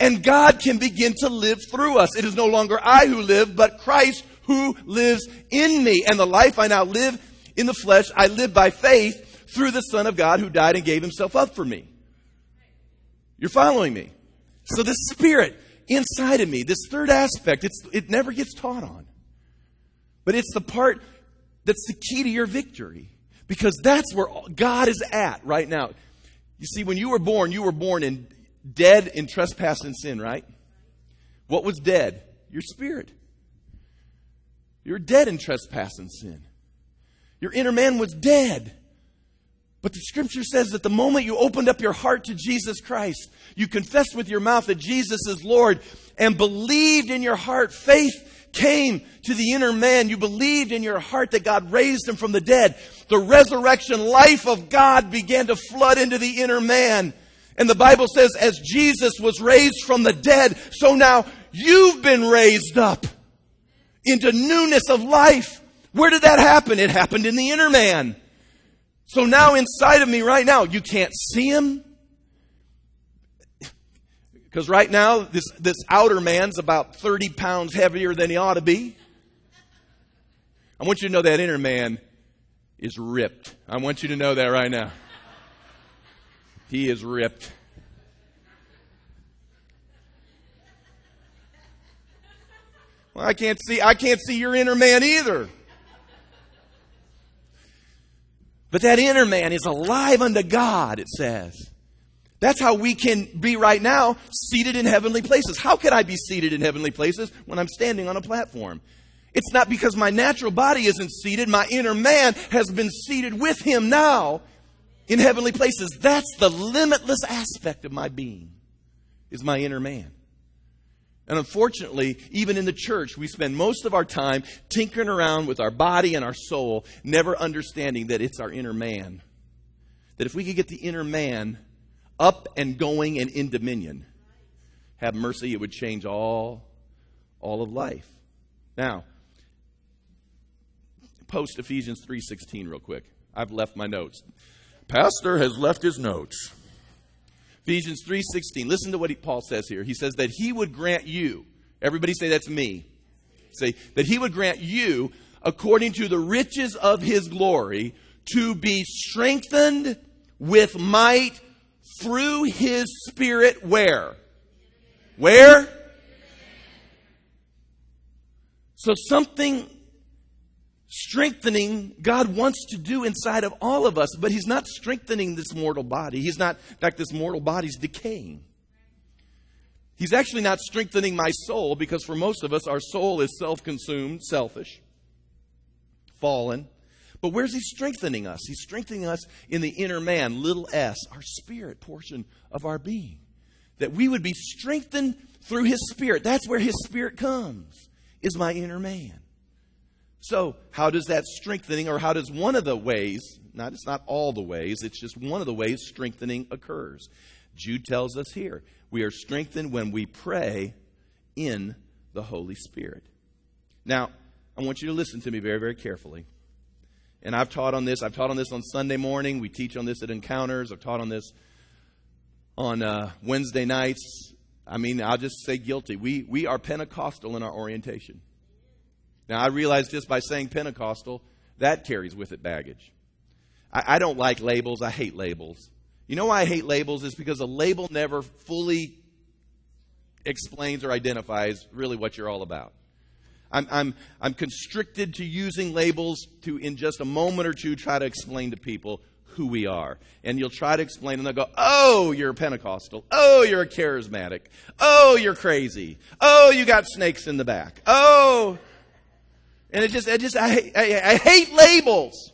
[0.01, 2.17] and God can begin to live through us.
[2.17, 6.05] It is no longer I who live, but Christ who lives in me.
[6.07, 7.20] And the life I now live
[7.57, 10.85] in the flesh, I live by faith through the Son of God who died and
[10.85, 11.88] gave himself up for me.
[13.38, 14.11] You're following me?
[14.64, 19.07] So the Spirit inside of me, this third aspect, it never gets taught on.
[20.24, 21.02] But it's the part
[21.64, 23.09] that's the key to your victory
[23.48, 25.90] because that's where God is at right now.
[26.59, 28.28] You see, when you were born, you were born in
[28.72, 30.44] dead in trespass and sin, right?
[31.48, 32.22] What was dead?
[32.50, 33.11] Your spirit.
[34.85, 36.42] You're dead in trespass and sin.
[37.40, 38.75] Your inner man was dead.
[39.83, 43.31] But the scripture says that the moment you opened up your heart to Jesus Christ,
[43.57, 45.81] you confessed with your mouth that Jesus is Lord
[46.16, 50.09] and believed in your heart, faith came to the inner man.
[50.09, 52.77] You believed in your heart that God raised him from the dead.
[53.09, 57.12] The resurrection life of God began to flood into the inner man.
[57.57, 62.29] And the Bible says, as Jesus was raised from the dead, so now you've been
[62.29, 63.05] raised up
[64.05, 65.61] into newness of life.
[65.93, 66.79] Where did that happen?
[66.79, 68.17] It happened in the inner man.
[69.07, 71.85] So now inside of me right now, you can't see him.
[74.45, 78.61] Because right now, this, this outer man's about 30 pounds heavier than he ought to
[78.61, 78.97] be.
[80.79, 81.99] I want you to know that inner man
[82.79, 83.55] is ripped.
[83.69, 84.91] I want you to know that right now.
[86.69, 87.53] He is ripped.
[93.22, 95.48] I can't see, I can't see your inner man either.
[98.70, 101.70] But that inner man is alive unto God, it says.
[102.40, 105.58] That's how we can be right now seated in heavenly places.
[105.58, 108.80] How can I be seated in heavenly places when I'm standing on a platform?
[109.35, 111.48] It's not because my natural body isn't seated.
[111.48, 114.40] My inner man has been seated with him now
[115.06, 115.96] in heavenly places.
[116.00, 118.50] That's the limitless aspect of my being,
[119.30, 120.11] is my inner man.
[121.28, 125.61] And unfortunately, even in the church, we spend most of our time tinkering around with
[125.61, 129.22] our body and our soul, never understanding that it's our inner man.
[130.16, 131.58] That if we could get the inner man
[132.18, 134.06] up and going and in dominion,
[134.96, 136.64] have mercy, it would change all,
[137.40, 138.06] all of life.
[138.76, 139.04] Now,
[141.28, 143.04] post Ephesians 3:16 real quick.
[143.35, 144.22] I've left my notes.
[144.88, 146.52] Pastor has left his notes.
[147.64, 148.68] Ephesians 3:16.
[148.68, 149.85] Listen to what he, Paul says here.
[149.85, 151.46] He says that he would grant you.
[151.81, 152.87] Everybody say that's me.
[153.53, 157.94] Say that he would grant you according to the riches of his glory
[158.33, 159.96] to be strengthened
[160.38, 161.40] with might
[162.01, 164.16] through his spirit where?
[165.16, 165.68] Where?
[168.77, 169.68] So something
[170.92, 175.55] strengthening God wants to do inside of all of us, but He's not strengthening this
[175.55, 176.20] mortal body.
[176.20, 178.44] He's not, in fact, this mortal body's decaying.
[179.96, 183.64] He's actually not strengthening my soul because for most of us, our soul is self
[183.64, 184.83] consumed, selfish,
[186.20, 186.68] fallen.
[187.22, 188.40] But where's He strengthening us?
[188.46, 193.18] He's strengthening us in the inner man, little s, our spirit portion of our being.
[193.78, 196.22] That we would be strengthened through His Spirit.
[196.22, 197.88] That's where His Spirit comes,
[198.20, 199.21] is my inner man.
[200.22, 204.04] So, how does that strengthening, or how does one of the ways, not it's not
[204.06, 207.08] all the ways, it's just one of the ways strengthening occurs.
[207.56, 210.74] Jude tells us here, we are strengthened when we pray
[211.35, 211.74] in
[212.12, 213.02] the Holy Spirit.
[213.85, 214.11] Now,
[214.56, 216.24] I want you to listen to me very, very carefully.
[217.24, 218.00] And I've taught on this.
[218.00, 219.40] I've taught on this on Sunday morning.
[219.40, 220.70] We teach on this at Encounters.
[220.70, 221.32] I've taught on this
[222.56, 224.35] on uh, Wednesday nights.
[224.68, 225.96] I mean, I'll just say guilty.
[225.96, 228.20] We, we are Pentecostal in our orientation.
[229.28, 231.22] Now, I realize just by saying Pentecostal,
[231.58, 232.92] that carries with it baggage.
[233.72, 234.82] I, I don't like labels.
[234.82, 235.70] I hate labels.
[236.06, 237.04] You know why I hate labels?
[237.04, 238.98] Is because a label never fully
[240.24, 242.72] explains or identifies really what you're all about.
[243.50, 247.98] I'm, I'm, I'm constricted to using labels to, in just a moment or two, try
[247.98, 249.98] to explain to people who we are.
[250.24, 253.04] And you'll try to explain, and they'll go, Oh, you're a Pentecostal.
[253.11, 254.42] Oh, you're a charismatic.
[254.78, 255.98] Oh, you're crazy.
[256.20, 257.82] Oh, you got snakes in the back.
[257.87, 258.58] Oh,
[259.72, 262.32] and it just, I just, I, I, I hate labels.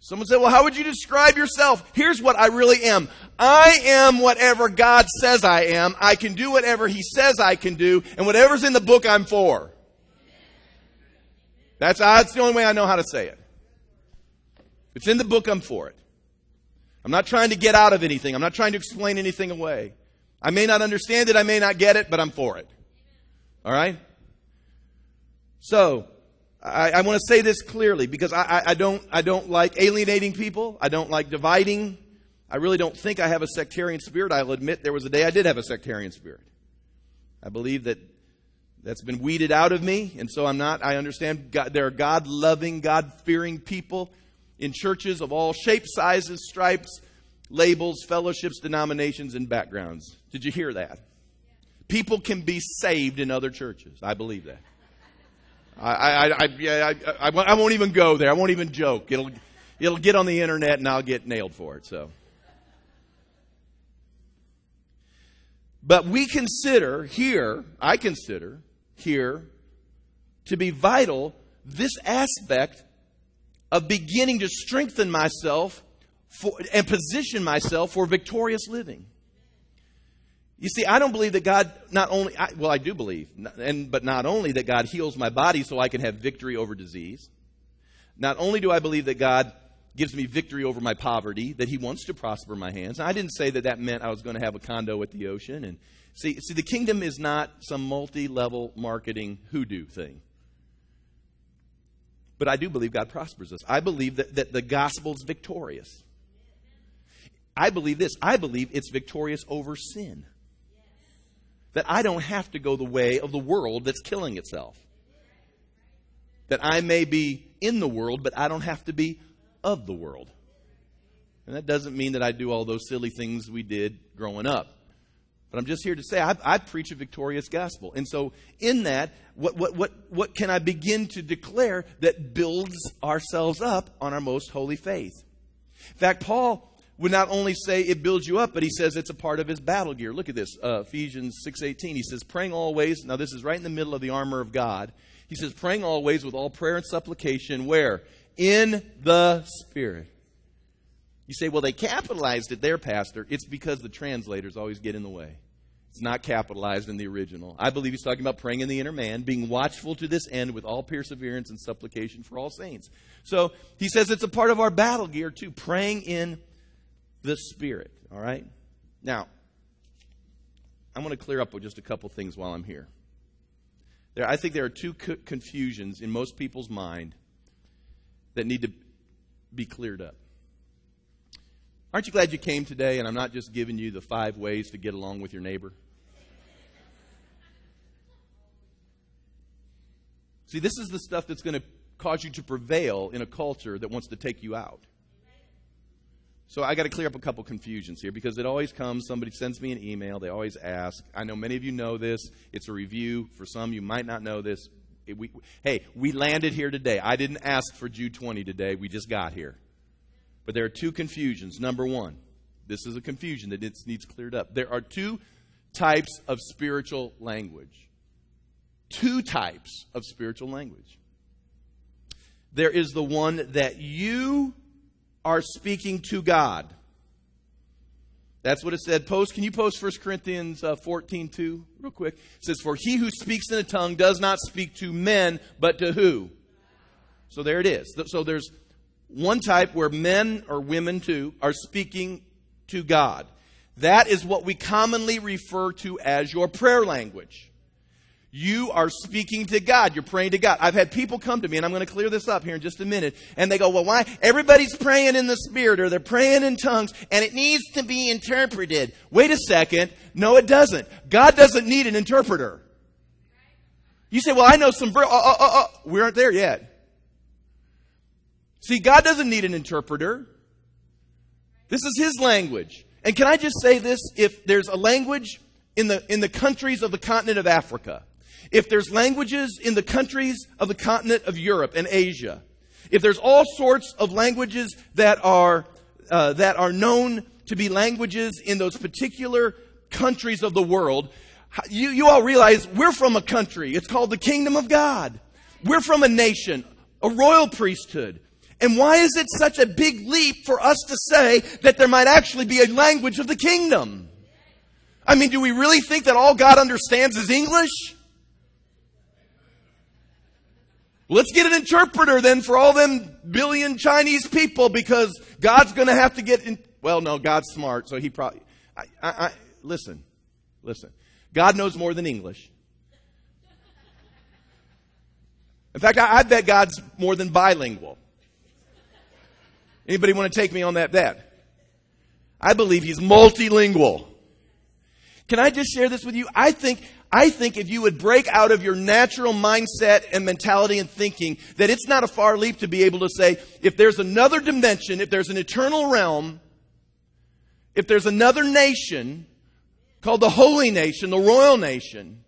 [0.00, 1.90] Someone said, well, how would you describe yourself?
[1.92, 3.08] Here's what I really am.
[3.38, 5.96] I am whatever God says I am.
[6.00, 9.24] I can do whatever He says I can do, and whatever's in the book, I'm
[9.24, 9.72] for.
[11.78, 13.38] That's, that's the only way I know how to say it.
[14.94, 15.96] If it's in the book, I'm for it.
[17.04, 18.34] I'm not trying to get out of anything.
[18.34, 19.92] I'm not trying to explain anything away.
[20.40, 21.36] I may not understand it.
[21.36, 22.68] I may not get it, but I'm for it.
[23.64, 23.98] All right?
[25.66, 26.06] So,
[26.62, 29.82] I, I want to say this clearly because I, I, I, don't, I don't like
[29.82, 30.78] alienating people.
[30.80, 31.98] I don't like dividing.
[32.48, 34.30] I really don't think I have a sectarian spirit.
[34.30, 36.42] I'll admit there was a day I did have a sectarian spirit.
[37.42, 37.98] I believe that
[38.84, 40.84] that's been weeded out of me, and so I'm not.
[40.84, 44.12] I understand God, there are God loving, God fearing people
[44.60, 47.00] in churches of all shapes, sizes, stripes,
[47.50, 50.16] labels, fellowships, denominations, and backgrounds.
[50.30, 51.00] Did you hear that?
[51.88, 53.98] People can be saved in other churches.
[54.00, 54.60] I believe that.
[55.78, 58.30] I, I, I, yeah, I, I, won't even go there.
[58.30, 59.12] I won't even joke.
[59.12, 59.30] It'll,
[59.78, 61.86] it'll get on the internet and I'll get nailed for it.
[61.86, 62.10] So.
[65.82, 68.60] But we consider here, I consider
[68.94, 69.44] here,
[70.46, 71.34] to be vital
[71.64, 72.82] this aspect
[73.70, 75.82] of beginning to strengthen myself
[76.40, 79.06] for, and position myself for victorious living.
[80.58, 83.90] You see, I don't believe that God not only, I, well, I do believe, and,
[83.90, 87.28] but not only that God heals my body so I can have victory over disease.
[88.16, 89.52] Not only do I believe that God
[89.96, 93.00] gives me victory over my poverty, that He wants to prosper my hands.
[93.00, 95.26] I didn't say that that meant I was going to have a condo at the
[95.26, 95.62] ocean.
[95.62, 95.76] And
[96.14, 100.22] see, see, the kingdom is not some multi-level marketing hoodoo thing.
[102.38, 103.60] But I do believe God prospers us.
[103.68, 106.02] I believe that, that the gospel's victorious.
[107.54, 108.12] I believe this.
[108.22, 110.24] I believe it's victorious over sin
[111.76, 114.78] that I don't have to go the way of the world that's killing itself.
[116.48, 119.20] That I may be in the world, but I don't have to be
[119.62, 120.30] of the world.
[121.46, 124.68] And that doesn't mean that I do all those silly things we did growing up.
[125.50, 127.92] But I'm just here to say I, I preach a victorious gospel.
[127.94, 132.74] And so, in that, what, what, what, what can I begin to declare that builds
[133.04, 135.12] ourselves up on our most holy faith?
[135.90, 139.10] In fact, Paul would not only say it builds you up, but he says it's
[139.10, 140.12] a part of his battle gear.
[140.12, 141.94] Look at this, uh, Ephesians 6.18.
[141.94, 143.04] He says, praying always.
[143.04, 144.92] Now this is right in the middle of the armor of God.
[145.28, 147.66] He says, praying always with all prayer and supplication.
[147.66, 148.02] Where?
[148.36, 150.06] In the Spirit.
[151.26, 153.26] You say, well, they capitalized it there, Pastor.
[153.28, 155.34] It's because the translators always get in the way.
[155.90, 157.56] It's not capitalized in the original.
[157.58, 160.52] I believe he's talking about praying in the inner man, being watchful to this end
[160.52, 162.90] with all perseverance and supplication for all saints.
[163.24, 166.38] So he says it's a part of our battle gear, too, praying in
[167.26, 167.90] the Spirit.
[168.10, 168.46] All right?
[169.02, 169.26] Now,
[170.94, 172.88] I'm going to clear up with just a couple things while I'm here.
[174.14, 177.14] There, I think there are two co- confusions in most people's mind
[178.34, 178.70] that need to
[179.54, 180.14] be cleared up.
[181.92, 184.70] Aren't you glad you came today and I'm not just giving you the five ways
[184.70, 185.72] to get along with your neighbor?
[190.46, 191.62] See, this is the stuff that's going to
[191.98, 194.80] cause you to prevail in a culture that wants to take you out.
[196.48, 199.06] So I got to clear up a couple confusions here because it always comes.
[199.06, 200.20] Somebody sends me an email.
[200.20, 201.04] They always ask.
[201.14, 202.30] I know many of you know this.
[202.52, 203.28] It's a review.
[203.36, 204.68] For some, you might not know this.
[205.06, 205.30] It, we,
[205.62, 207.00] hey, we landed here today.
[207.00, 208.74] I didn't ask for Jude 20 today.
[208.76, 209.56] We just got here.
[210.44, 211.58] But there are two confusions.
[211.58, 212.16] Number one,
[212.66, 214.54] this is a confusion that needs cleared up.
[214.54, 215.18] There are two
[215.72, 217.86] types of spiritual language
[218.88, 220.98] two types of spiritual language.
[222.52, 224.54] There is the one that you
[225.26, 226.72] are speaking to God.
[228.42, 229.08] That's what it said.
[229.08, 232.14] Post, can you post 1 Corinthians uh, 14 2 real quick?
[232.14, 235.78] It says, For he who speaks in a tongue does not speak to men, but
[235.78, 236.30] to who?
[237.28, 237.92] So there it is.
[238.06, 238.48] So there's
[239.08, 242.22] one type where men or women too are speaking
[242.68, 243.26] to God.
[243.78, 247.50] That is what we commonly refer to as your prayer language.
[248.38, 249.94] You are speaking to God.
[249.94, 250.58] You're praying to God.
[250.60, 252.60] I've had people come to me, and I'm going to clear this up here in
[252.60, 254.04] just a minute, and they go, Well, why?
[254.20, 258.10] Everybody's praying in the Spirit, or they're praying in tongues, and it needs to be
[258.10, 258.92] interpreted.
[259.10, 259.90] Wait a second.
[260.12, 260.86] No, it doesn't.
[261.08, 262.60] God doesn't need an interpreter.
[264.10, 264.94] You say, Well, I know some.
[264.94, 265.66] Uh, uh, uh, uh.
[265.86, 266.90] We aren't there yet.
[268.60, 270.26] See, God doesn't need an interpreter.
[271.70, 272.84] This is His language.
[273.02, 274.00] And can I just say this?
[274.14, 275.40] If there's a language
[275.74, 278.02] in the, in the countries of the continent of Africa,
[278.50, 282.42] if there's languages in the countries of the continent of Europe and Asia,
[282.90, 285.66] if there's all sorts of languages that are,
[286.10, 289.54] uh, that are known to be languages in those particular
[289.90, 291.08] countries of the world,
[291.70, 293.74] you, you all realize we're from a country.
[293.74, 295.18] It's called the kingdom of God.
[295.64, 296.64] We're from a nation,
[297.02, 298.20] a royal priesthood.
[298.60, 302.06] And why is it such a big leap for us to say that there might
[302.06, 304.08] actually be a language of the kingdom?
[305.06, 307.95] I mean, do we really think that all God understands is English?
[311.08, 315.94] Let's get an interpreter then for all them billion Chinese people because God's going to
[315.94, 316.58] have to get in.
[316.82, 318.40] Well, no, God's smart, so he probably.
[318.76, 320.02] I, I, I, listen,
[320.62, 320.90] listen.
[321.32, 322.50] God knows more than English.
[325.74, 327.98] In fact, I, I bet God's more than bilingual.
[329.86, 331.22] Anybody want to take me on that bet?
[332.40, 334.06] I believe he's multilingual.
[335.28, 336.28] Can I just share this with you?
[336.34, 336.80] I think
[337.12, 341.38] I think if you would break out of your natural mindset and mentality and thinking
[341.56, 345.00] that it's not a far leap to be able to say, if there's another dimension,
[345.00, 346.40] if there's an eternal realm,
[347.74, 349.26] if there's another nation
[350.00, 352.24] called the holy nation, the royal nation,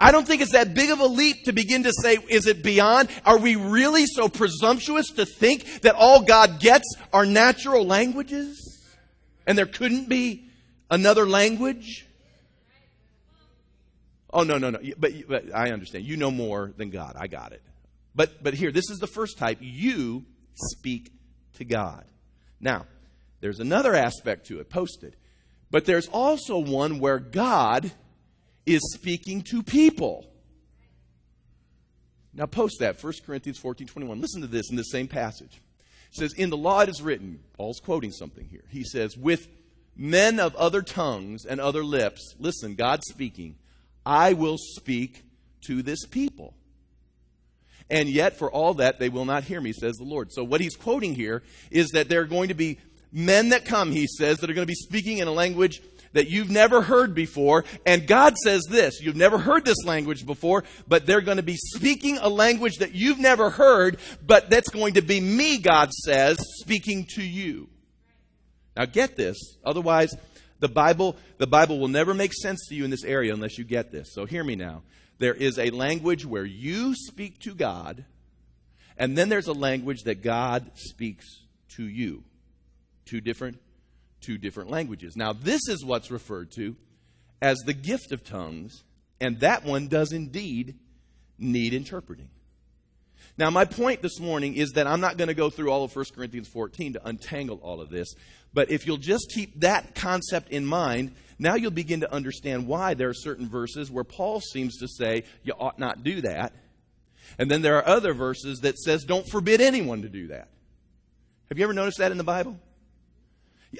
[0.00, 2.62] I don't think it's that big of a leap to begin to say, is it
[2.62, 3.08] beyond?
[3.24, 8.60] Are we really so presumptuous to think that all God gets are natural languages?
[9.46, 10.48] And there couldn't be
[10.90, 12.03] another language?
[14.34, 14.80] Oh, no, no, no.
[14.98, 16.04] But, but I understand.
[16.04, 17.14] You know more than God.
[17.16, 17.62] I got it.
[18.16, 19.58] But, but here, this is the first type.
[19.60, 21.12] You speak
[21.54, 22.04] to God.
[22.60, 22.86] Now,
[23.40, 25.16] there's another aspect to it, posted.
[25.70, 27.92] But there's also one where God
[28.66, 30.26] is speaking to people.
[32.32, 34.20] Now, post that, 1 Corinthians 14 21.
[34.20, 35.60] Listen to this in the same passage.
[36.10, 38.64] It says, In the law it is written, Paul's quoting something here.
[38.70, 39.46] He says, With
[39.96, 43.56] men of other tongues and other lips, listen, God speaking,
[44.04, 45.24] I will speak
[45.66, 46.54] to this people.
[47.90, 50.32] And yet, for all that, they will not hear me, says the Lord.
[50.32, 52.78] So, what he's quoting here is that there are going to be
[53.12, 55.82] men that come, he says, that are going to be speaking in a language
[56.14, 57.64] that you've never heard before.
[57.84, 61.56] And God says this you've never heard this language before, but they're going to be
[61.56, 66.38] speaking a language that you've never heard, but that's going to be me, God says,
[66.60, 67.68] speaking to you.
[68.76, 69.36] Now, get this.
[69.64, 70.14] Otherwise,
[70.60, 73.64] the Bible, the Bible will never make sense to you in this area unless you
[73.64, 74.12] get this.
[74.12, 74.82] So hear me now.
[75.18, 78.04] There is a language where you speak to God,
[78.96, 81.24] and then there's a language that God speaks
[81.76, 82.24] to you.
[83.04, 83.58] Two different
[84.20, 85.16] two different languages.
[85.16, 86.76] Now, this is what's referred to
[87.42, 88.82] as the gift of tongues,
[89.20, 90.78] and that one does indeed
[91.38, 92.30] need interpreting.
[93.36, 95.94] Now, my point this morning is that I'm not going to go through all of
[95.94, 98.14] 1 Corinthians 14 to untangle all of this,
[98.52, 102.94] but if you'll just keep that concept in mind, now you'll begin to understand why
[102.94, 106.52] there are certain verses where Paul seems to say you ought not do that.
[107.36, 110.48] And then there are other verses that says don't forbid anyone to do that.
[111.48, 112.58] Have you ever noticed that in the Bible?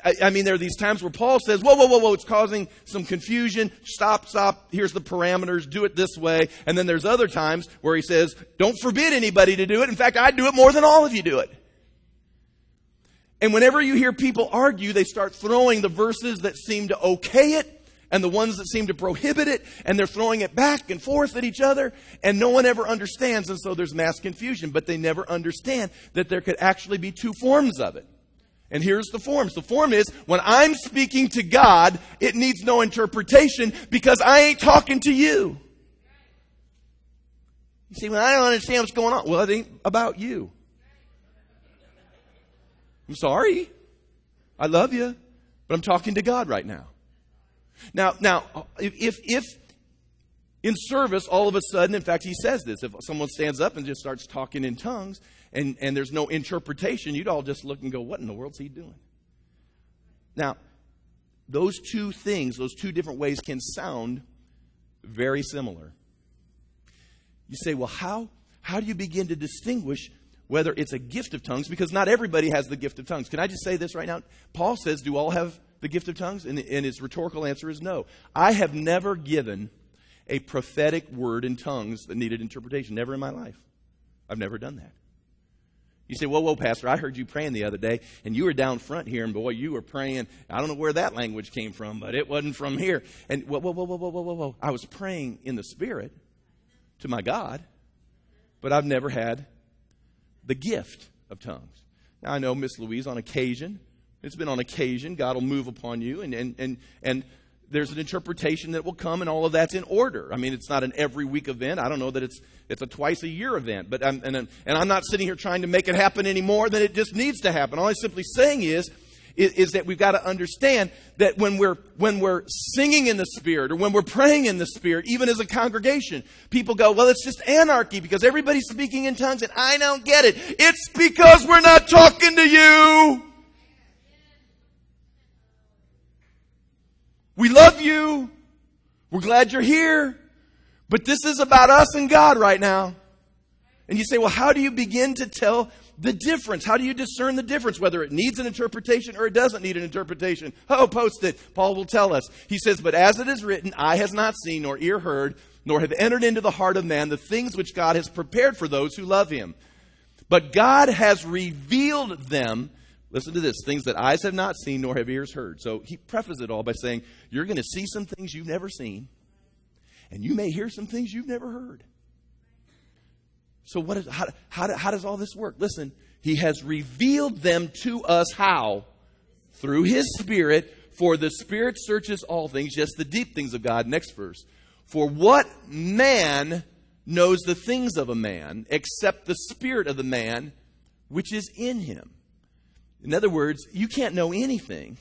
[0.04, 2.24] I, I, mean, there are these times where Paul says, whoa, whoa, whoa, whoa, it's
[2.24, 3.70] causing some confusion.
[3.84, 4.68] Stop, stop.
[4.72, 5.68] Here's the parameters.
[5.68, 6.48] Do it this way.
[6.66, 9.88] And then there's other times where he says, don't forbid anybody to do it.
[9.88, 11.50] In fact, I do it more than all of you do it.
[13.40, 17.54] And whenever you hear people argue, they start throwing the verses that seem to okay
[17.54, 17.74] it
[18.10, 21.36] and the ones that seem to prohibit it, and they're throwing it back and forth
[21.36, 21.92] at each other,
[22.22, 24.70] and no one ever understands, and so there's mass confusion.
[24.70, 28.06] But they never understand that there could actually be two forms of it.
[28.70, 29.54] And here's the forms.
[29.54, 34.58] The form is when I'm speaking to God, it needs no interpretation because I ain't
[34.58, 35.58] talking to you.
[37.90, 40.50] You see, when I don't understand what's going on, well, it ain't about you.
[43.08, 43.70] I'm sorry.
[44.58, 45.14] I love you,
[45.68, 46.86] but I'm talking to God right now.
[47.92, 49.44] Now, now, if, if
[50.64, 53.76] in service, all of a sudden, in fact, he says this, if someone stands up
[53.76, 55.20] and just starts talking in tongues,
[55.52, 58.58] and, and there's no interpretation, you'd all just look and go, What in the world's
[58.58, 58.94] he doing?
[60.34, 60.56] Now,
[61.50, 64.22] those two things, those two different ways can sound
[65.04, 65.92] very similar.
[67.46, 68.30] You say, Well, how,
[68.62, 70.10] how do you begin to distinguish
[70.46, 71.68] whether it's a gift of tongues?
[71.68, 73.28] Because not everybody has the gift of tongues.
[73.28, 74.22] Can I just say this right now?
[74.54, 76.46] Paul says, Do all have the gift of tongues?
[76.46, 78.06] And, and his rhetorical answer is no.
[78.34, 79.68] I have never given
[80.28, 82.94] a prophetic word in tongues that needed interpretation.
[82.94, 83.58] Never in my life.
[84.28, 84.92] I've never done that.
[86.06, 88.52] You say, whoa, whoa, Pastor, I heard you praying the other day, and you were
[88.52, 90.26] down front here, and boy, you were praying.
[90.50, 93.02] I don't know where that language came from, but it wasn't from here.
[93.28, 94.56] And whoa, whoa, whoa, whoa, whoa, whoa, whoa.
[94.60, 96.12] I was praying in the Spirit
[97.00, 97.64] to my God,
[98.60, 99.46] but I've never had
[100.44, 101.84] the gift of tongues.
[102.22, 103.80] Now, I know Miss Louise, on occasion,
[104.22, 107.24] it's been on occasion, God will move upon you, and, and, and, and
[107.74, 110.32] there's an interpretation that will come, and all of that's in order.
[110.32, 111.80] I mean, it's not an every week event.
[111.80, 114.48] I don't know that it's it's a twice a year event, but I'm, and, and
[114.66, 117.40] I'm not sitting here trying to make it happen any more than it just needs
[117.40, 117.80] to happen.
[117.80, 118.88] All I'm simply saying is,
[119.36, 123.26] is, is that we've got to understand that when we're when we're singing in the
[123.26, 127.08] spirit or when we're praying in the spirit, even as a congregation, people go, "Well,
[127.08, 131.44] it's just anarchy because everybody's speaking in tongues and I don't get it." It's because
[131.44, 133.33] we're not talking to you.
[137.36, 138.30] We love you.
[139.10, 140.18] We're glad you're here.
[140.88, 142.94] But this is about us and God right now.
[143.88, 146.64] And you say, well, how do you begin to tell the difference?
[146.64, 149.76] How do you discern the difference, whether it needs an interpretation or it doesn't need
[149.76, 150.52] an interpretation?
[150.70, 151.38] Oh, post it.
[151.54, 152.28] Paul will tell us.
[152.48, 155.80] He says, But as it is written, eye has not seen, nor ear heard, nor
[155.80, 158.94] have entered into the heart of man the things which God has prepared for those
[158.94, 159.54] who love him.
[160.28, 162.70] But God has revealed them
[163.14, 165.60] Listen to this things that eyes have not seen nor have ears heard.
[165.60, 168.68] So he prefaces it all by saying, You're going to see some things you've never
[168.68, 169.06] seen,
[170.10, 171.84] and you may hear some things you've never heard.
[173.66, 175.54] So, what is, how, how, how does all this work?
[175.58, 175.92] Listen,
[176.22, 178.84] he has revealed them to us how?
[179.54, 183.86] Through his Spirit, for the Spirit searches all things, yes, the deep things of God.
[183.86, 184.44] Next verse.
[184.86, 186.64] For what man
[187.06, 190.52] knows the things of a man except the Spirit of the man
[191.08, 192.10] which is in him?
[193.04, 194.96] In other words, you can't know anything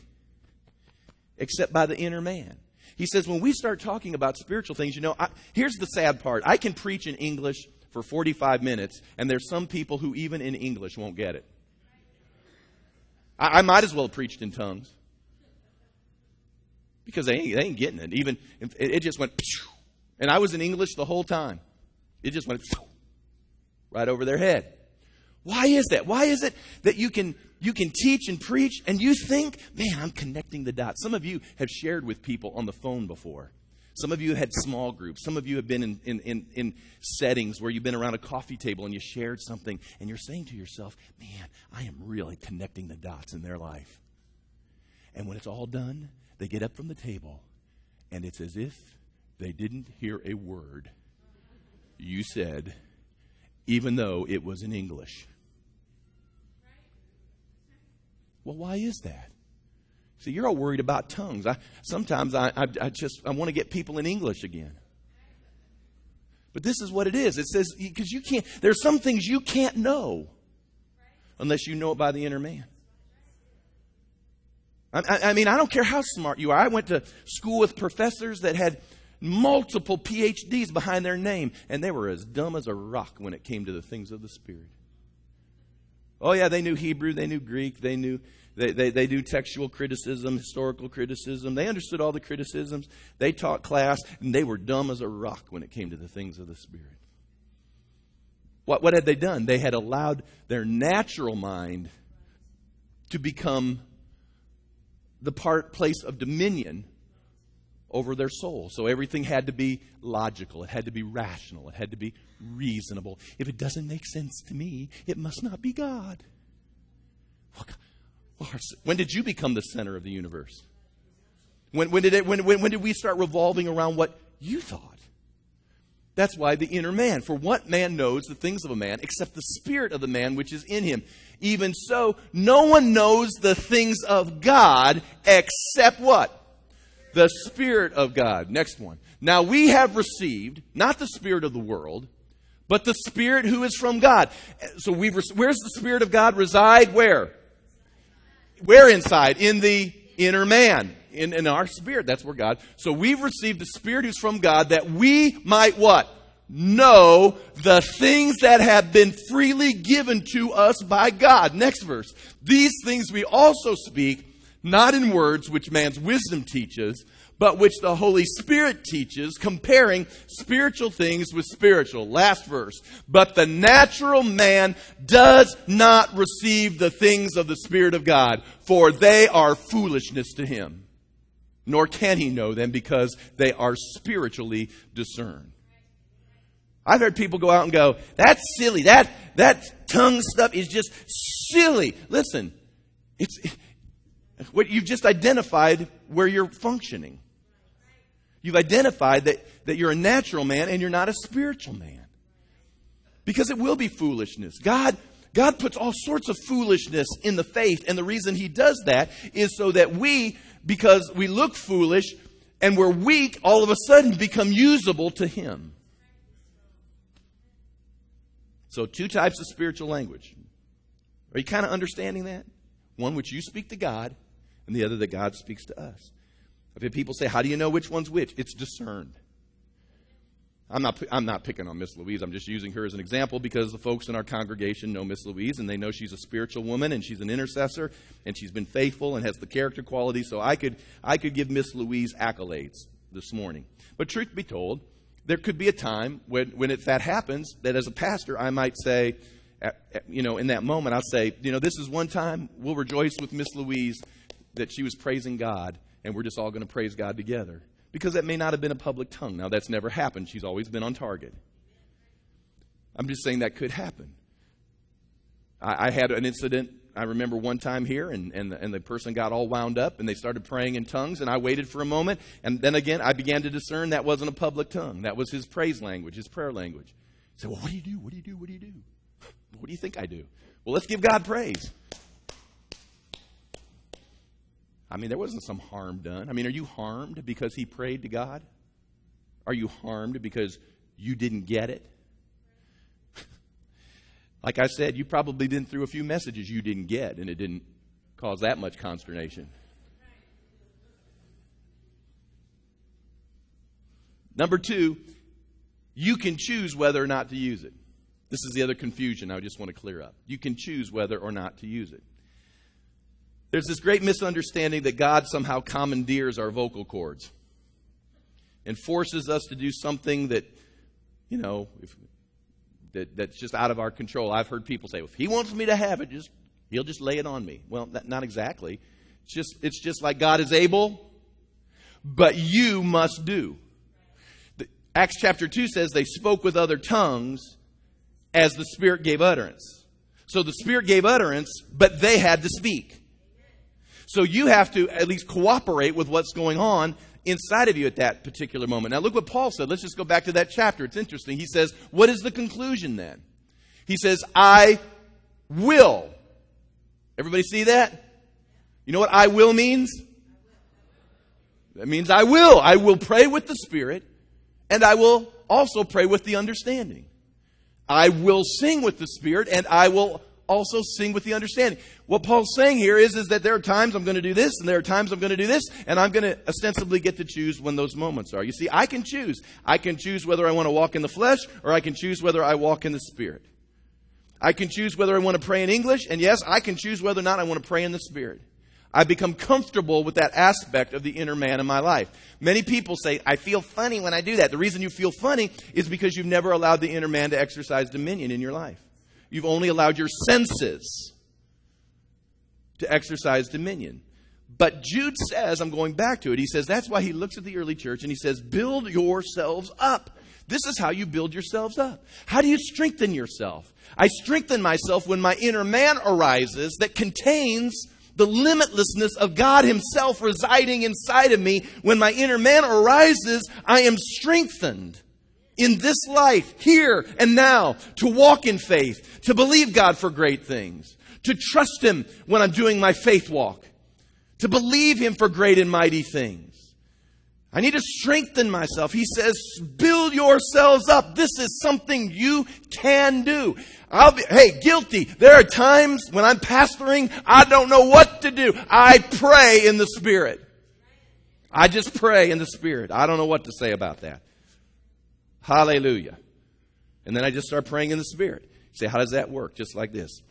[1.37, 2.57] except by the inner man.
[2.95, 6.21] He says, when we start talking about spiritual things, you know, I, here's the sad
[6.21, 6.43] part.
[6.45, 10.53] I can preach in English for 45 minutes, and there's some people who, even in
[10.53, 11.45] English, won't get it.
[13.39, 14.93] I, I might as well have preached in tongues
[17.05, 18.13] because they ain't, they ain't getting it.
[18.13, 19.41] Even it, it just went,
[20.19, 21.59] and I was in English the whole time.
[22.21, 22.61] It just went
[23.91, 24.73] right over their head.
[25.43, 26.05] Why is that?
[26.05, 29.97] Why is it that you can you can teach and preach and you think, man,
[29.99, 31.01] I'm connecting the dots.
[31.01, 33.51] Some of you have shared with people on the phone before.
[33.95, 35.23] Some of you had small groups.
[35.23, 38.19] Some of you have been in, in, in, in, settings where you've been around a
[38.19, 42.35] coffee table and you shared something and you're saying to yourself, man, I am really
[42.35, 43.99] connecting the dots in their life.
[45.15, 46.09] And when it's all done,
[46.39, 47.41] they get up from the table
[48.11, 48.95] and it's as if
[49.39, 50.89] they didn't hear a word
[51.97, 52.73] you said,
[53.67, 55.27] even though it was in English.
[58.43, 59.29] Well, why is that?
[60.19, 61.45] See, you're all worried about tongues.
[61.45, 64.73] I, sometimes I, I, I just I want to get people in English again.
[66.53, 67.37] But this is what it is.
[67.37, 68.45] It says because you can't.
[68.61, 70.27] There's some things you can't know
[71.39, 72.65] unless you know it by the inner man.
[74.93, 76.57] I, I mean, I don't care how smart you are.
[76.57, 78.79] I went to school with professors that had
[79.19, 83.43] multiple PhDs behind their name, and they were as dumb as a rock when it
[83.43, 84.67] came to the things of the Spirit.
[86.23, 88.19] Oh, yeah, they knew Hebrew, they knew Greek, they knew.
[88.55, 91.55] They, they, they do textual criticism, historical criticism.
[91.55, 92.87] They understood all the criticisms.
[93.17, 96.07] They taught class, and they were dumb as a rock when it came to the
[96.07, 96.85] things of the Spirit.
[98.65, 99.45] What, what had they done?
[99.45, 101.89] They had allowed their natural mind
[103.09, 103.81] to become
[105.21, 106.85] the part place of dominion
[107.89, 108.69] over their soul.
[108.71, 112.13] So everything had to be logical, it had to be rational, it had to be
[112.53, 113.19] reasonable.
[113.39, 116.23] If it doesn't make sense to me, it must not be God.
[118.83, 120.63] When did you become the center of the universe?
[121.71, 124.99] When, when, did, it, when, when, when did we start revolving around what you thought?
[126.15, 127.21] That's why the inner man.
[127.21, 130.35] For what man knows the things of a man except the spirit of the man
[130.35, 131.03] which is in him?
[131.41, 136.39] Even so, no one knows the things of God except what?
[137.13, 138.49] The Spirit of God.
[138.49, 138.99] Next one.
[139.21, 142.07] Now we have received not the Spirit of the world,
[142.67, 144.29] but the Spirit who is from God.
[144.77, 146.93] So we've, where's the Spirit of God reside?
[146.93, 147.31] Where?
[148.63, 149.37] Where inside?
[149.41, 150.95] In the inner man.
[151.11, 152.07] In, in our spirit.
[152.07, 152.57] That's where God.
[152.75, 156.09] So we've received the Spirit who's from God that we might what?
[156.49, 161.55] know the things that have been freely given to us by God.
[161.55, 162.13] Next verse.
[162.43, 164.25] These things we also speak,
[164.61, 167.05] not in words which man's wisdom teaches,
[167.39, 172.07] but which the Holy Spirit teaches, comparing spiritual things with spiritual.
[172.07, 172.81] Last verse.
[173.07, 174.75] But the natural man
[175.05, 180.45] does not receive the things of the Spirit of God, for they are foolishness to
[180.45, 180.85] him.
[181.65, 185.51] Nor can he know them because they are spiritually discerned.
[186.85, 188.83] I've heard people go out and go, that's silly.
[188.83, 190.91] That, that tongue stuff is just
[191.51, 191.95] silly.
[192.09, 192.53] Listen,
[193.17, 193.39] it's,
[194.51, 197.19] what you've just identified where you're functioning.
[198.43, 202.05] You've identified that, that you're a natural man and you're not a spiritual man.
[203.25, 204.59] Because it will be foolishness.
[204.59, 204.97] God,
[205.33, 209.09] God puts all sorts of foolishness in the faith, and the reason He does that
[209.33, 212.13] is so that we, because we look foolish
[212.61, 215.73] and we're weak, all of a sudden become usable to Him.
[218.67, 220.35] So, two types of spiritual language.
[221.33, 222.45] Are you kind of understanding that?
[222.97, 224.13] One which you speak to God,
[224.67, 226.11] and the other that God speaks to us.
[226.75, 228.33] I've had people say, How do you know which one's which?
[228.37, 229.13] It's discerned.
[230.69, 232.23] I'm not, I'm not picking on Miss Louise.
[232.23, 235.23] I'm just using her as an example because the folks in our congregation know Miss
[235.23, 237.91] Louise and they know she's a spiritual woman and she's an intercessor
[238.25, 240.23] and she's been faithful and has the character quality.
[240.23, 243.65] So I could, I could give Miss Louise accolades this morning.
[243.97, 244.79] But truth be told,
[245.25, 248.49] there could be a time when, when if that happens, that as a pastor, I
[248.49, 249.15] might say,
[250.07, 253.15] you know, in that moment, I'll say, you know, this is one time we'll rejoice
[253.21, 254.01] with Miss Louise
[254.55, 257.61] that she was praising God, and we're just all going to praise God together.
[257.91, 259.37] Because that may not have been a public tongue.
[259.37, 260.27] Now, that's never happened.
[260.27, 261.33] She's always been on target.
[262.95, 264.13] I'm just saying that could happen.
[265.61, 268.79] I, I had an incident I remember one time here, and, and, the, and the
[268.79, 271.81] person got all wound up, and they started praying in tongues, and I waited for
[271.81, 275.01] a moment, and then again, I began to discern that wasn't a public tongue.
[275.01, 276.93] That was his praise language, his prayer language.
[277.37, 277.97] Said, Well, what do you do?
[277.97, 278.35] What do you do?
[278.35, 278.73] What do you do?
[279.59, 280.23] What do you think I do?
[280.65, 281.71] Well, let's give God praise.
[284.93, 286.29] I mean, there wasn't some harm done.
[286.29, 288.43] I mean, are you harmed because he prayed to God?
[289.47, 290.59] Are you harmed because
[290.97, 291.83] you didn't get it?
[294.43, 297.35] Like I said, you probably been through a few messages you didn't get, and it
[297.35, 297.63] didn't
[298.17, 299.47] cause that much consternation.
[304.35, 304.97] Number two,
[305.95, 307.73] you can choose whether or not to use it.
[308.29, 310.13] This is the other confusion I just want to clear up.
[310.27, 312.03] You can choose whether or not to use it.
[313.53, 317.29] There's this great misunderstanding that God somehow commandeers our vocal cords
[318.65, 320.43] and forces us to do something that,
[321.29, 321.95] you know, if,
[322.93, 324.31] that, that's just out of our control.
[324.31, 326.31] I've heard people say, if he wants me to have it, just
[326.71, 327.61] he'll just lay it on me.
[327.69, 328.79] Well, that, not exactly.
[329.25, 331.11] It's just, it's just like God is able,
[332.03, 333.59] but you must do.
[334.57, 337.57] The, Acts chapter 2 says they spoke with other tongues
[338.33, 339.85] as the Spirit gave utterance.
[340.25, 343.01] So the Spirit gave utterance, but they had to speak.
[344.13, 346.95] So you have to at least cooperate with what's going on
[347.25, 348.91] inside of you at that particular moment.
[348.91, 349.69] Now, look what Paul said.
[349.69, 350.85] Let's just go back to that chapter.
[350.85, 351.39] It's interesting.
[351.39, 353.23] He says, What is the conclusion then?
[353.87, 354.77] He says, I
[355.49, 356.13] will.
[357.17, 358.03] Everybody see that?
[358.85, 359.91] You know what I will means?
[361.75, 362.59] That means I will.
[362.59, 364.03] I will pray with the Spirit,
[364.69, 367.05] and I will also pray with the understanding.
[367.89, 371.79] I will sing with the Spirit, and I will also sing with the understanding.
[372.05, 374.53] What Paul's saying here is, is that there are times I'm going to do this,
[374.59, 377.17] and there are times I'm going to do this, and I'm going to ostensibly get
[377.17, 378.43] to choose when those moments are.
[378.43, 379.41] You see, I can choose.
[379.65, 382.21] I can choose whether I want to walk in the flesh, or I can choose
[382.21, 383.43] whether I walk in the spirit.
[384.41, 387.01] I can choose whether I want to pray in English, and yes, I can choose
[387.01, 388.41] whether or not I want to pray in the spirit.
[388.93, 392.11] I become comfortable with that aspect of the inner man in my life.
[392.39, 394.51] Many people say, I feel funny when I do that.
[394.51, 397.89] The reason you feel funny is because you've never allowed the inner man to exercise
[397.89, 398.79] dominion in your life.
[399.33, 401.11] You've only allowed your senses
[402.77, 404.01] to exercise dominion.
[404.55, 407.43] But Jude says, I'm going back to it, he says, that's why he looks at
[407.43, 410.19] the early church and he says, build yourselves up.
[410.47, 412.05] This is how you build yourselves up.
[412.27, 413.73] How do you strengthen yourself?
[413.97, 420.21] I strengthen myself when my inner man arises that contains the limitlessness of God Himself
[420.21, 421.65] residing inside of me.
[421.81, 425.01] When my inner man arises, I am strengthened
[425.57, 430.45] in this life, here and now, to walk in faith, to believe God for great
[430.45, 433.63] things, to trust Him when I'm doing my faith walk,
[434.39, 436.49] to believe Him for great and mighty things.
[437.55, 438.91] I need to strengthen myself.
[438.91, 439.35] He says,
[439.77, 441.13] build yourselves up.
[441.15, 443.55] This is something you can do.
[443.91, 445.03] I'll be, hey, guilty.
[445.03, 448.53] There are times when I'm pastoring, I don't know what to do.
[448.71, 450.41] I pray in the Spirit.
[451.51, 452.89] I just pray in the Spirit.
[452.89, 454.23] I don't know what to say about that.
[455.43, 456.17] Hallelujah.
[457.05, 458.49] And then I just start praying in the Spirit.
[458.49, 459.55] You say, how does that work?
[459.55, 460.21] Just like this.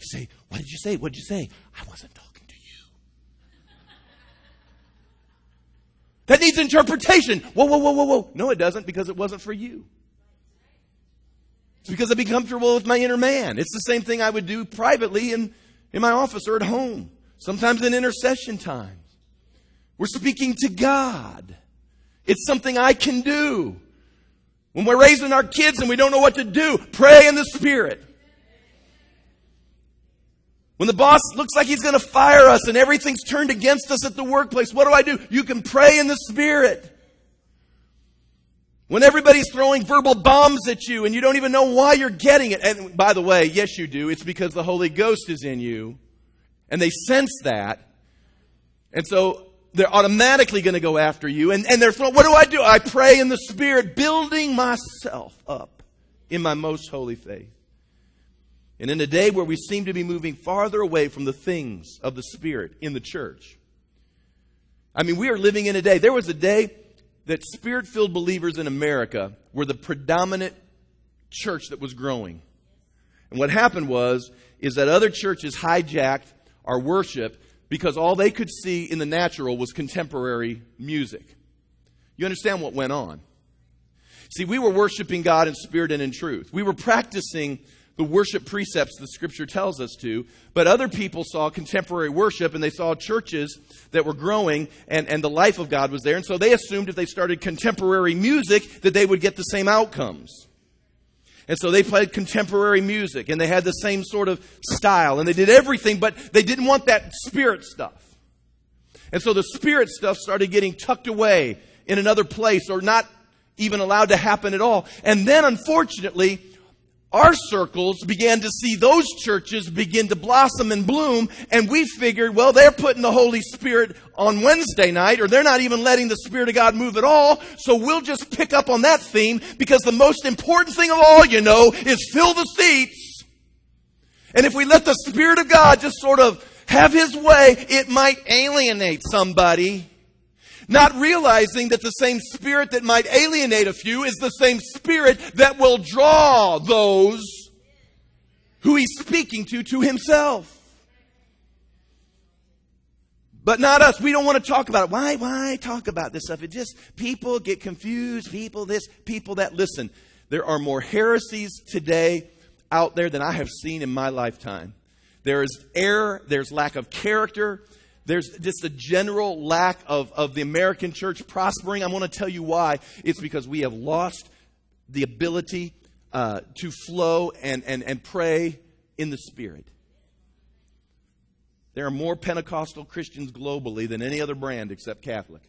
[0.00, 0.96] You say, what did you say?
[0.96, 1.50] What did you say?
[1.78, 2.84] I wasn't talking to you.
[6.26, 7.40] That needs interpretation.
[7.40, 8.30] Whoa, whoa, whoa, whoa, whoa.
[8.32, 9.84] No, it doesn't because it wasn't for you.
[11.80, 13.58] It's because I'd be comfortable with my inner man.
[13.58, 15.54] It's the same thing I would do privately in,
[15.92, 19.16] in my office or at home sometimes in intercession times.
[19.98, 21.56] We're speaking to God.
[22.26, 23.76] It's something I can do.
[24.72, 27.44] When we're raising our kids and we don't know what to do, pray in the
[27.44, 28.02] Spirit.
[30.76, 34.04] When the boss looks like he's going to fire us and everything's turned against us
[34.04, 35.20] at the workplace, what do I do?
[35.30, 36.90] You can pray in the Spirit.
[38.88, 42.50] When everybody's throwing verbal bombs at you and you don't even know why you're getting
[42.50, 42.60] it.
[42.62, 44.08] And by the way, yes, you do.
[44.08, 45.98] It's because the Holy Ghost is in you.
[46.74, 47.86] And they sense that.
[48.92, 51.52] And so they're automatically going to go after you.
[51.52, 52.60] And, and they're throwing, what do I do?
[52.60, 55.84] I pray in the Spirit, building myself up
[56.28, 57.52] in my most holy faith.
[58.80, 62.00] And in a day where we seem to be moving farther away from the things
[62.02, 63.56] of the Spirit in the church,
[64.96, 65.98] I mean, we are living in a day.
[65.98, 66.74] There was a day
[67.26, 70.56] that spirit filled believers in America were the predominant
[71.30, 72.42] church that was growing.
[73.30, 76.32] And what happened was, is that other churches hijacked
[76.64, 81.36] our worship because all they could see in the natural was contemporary music.
[82.16, 83.20] You understand what went on?
[84.30, 86.52] See, we were worshiping God in spirit and in truth.
[86.52, 87.58] We were practicing
[87.96, 92.62] the worship precepts the scripture tells us to, but other people saw contemporary worship and
[92.62, 93.58] they saw churches
[93.92, 96.16] that were growing and, and the life of God was there.
[96.16, 99.68] And so they assumed if they started contemporary music that they would get the same
[99.68, 100.48] outcomes.
[101.46, 105.28] And so they played contemporary music and they had the same sort of style and
[105.28, 108.16] they did everything, but they didn't want that spirit stuff.
[109.12, 113.06] And so the spirit stuff started getting tucked away in another place or not
[113.56, 114.86] even allowed to happen at all.
[115.04, 116.40] And then unfortunately,
[117.14, 122.34] our circles began to see those churches begin to blossom and bloom, and we figured,
[122.34, 126.16] well, they're putting the Holy Spirit on Wednesday night, or they're not even letting the
[126.16, 129.82] Spirit of God move at all, so we'll just pick up on that theme because
[129.82, 133.22] the most important thing of all, you know, is fill the seats.
[134.34, 137.88] And if we let the Spirit of God just sort of have His way, it
[137.88, 139.88] might alienate somebody
[140.68, 145.18] not realizing that the same spirit that might alienate a few is the same spirit
[145.34, 147.22] that will draw those
[148.60, 150.50] who he's speaking to to himself.
[153.44, 154.00] But not us.
[154.00, 154.90] We don't want to talk about it.
[154.90, 156.42] Why, why talk about this stuff?
[156.42, 158.30] It just, people get confused.
[158.30, 159.54] People this, people that.
[159.54, 159.90] Listen,
[160.30, 162.30] there are more heresies today
[162.72, 164.74] out there than I have seen in my lifetime.
[165.24, 167.62] There is error, there's lack of character,
[168.06, 171.82] there's just a general lack of, of the American church prospering.
[171.82, 172.78] I want to tell you why.
[173.02, 174.28] It's because we have lost
[174.88, 175.72] the ability
[176.12, 178.58] uh, to flow and, and, and pray
[178.98, 179.66] in the Spirit.
[181.74, 185.42] There are more Pentecostal Christians globally than any other brand except Catholic.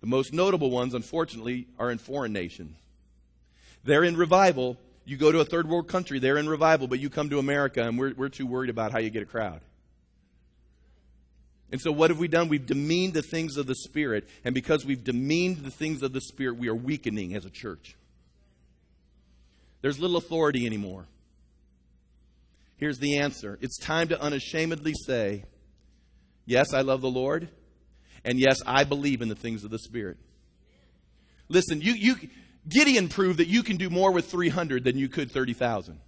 [0.00, 2.76] The most notable ones, unfortunately, are in foreign nations.
[3.84, 4.76] They're in revival.
[5.04, 7.82] You go to a third world country, they're in revival, but you come to America
[7.82, 9.60] and we're, we're too worried about how you get a crowd.
[11.72, 12.48] And so, what have we done?
[12.48, 14.28] We've demeaned the things of the Spirit.
[14.44, 17.96] And because we've demeaned the things of the Spirit, we are weakening as a church.
[19.82, 21.06] There's little authority anymore.
[22.76, 25.44] Here's the answer it's time to unashamedly say,
[26.44, 27.48] Yes, I love the Lord.
[28.24, 30.18] And yes, I believe in the things of the Spirit.
[31.48, 32.16] Listen, you, you,
[32.68, 35.98] Gideon proved that you can do more with 300 than you could 30,000.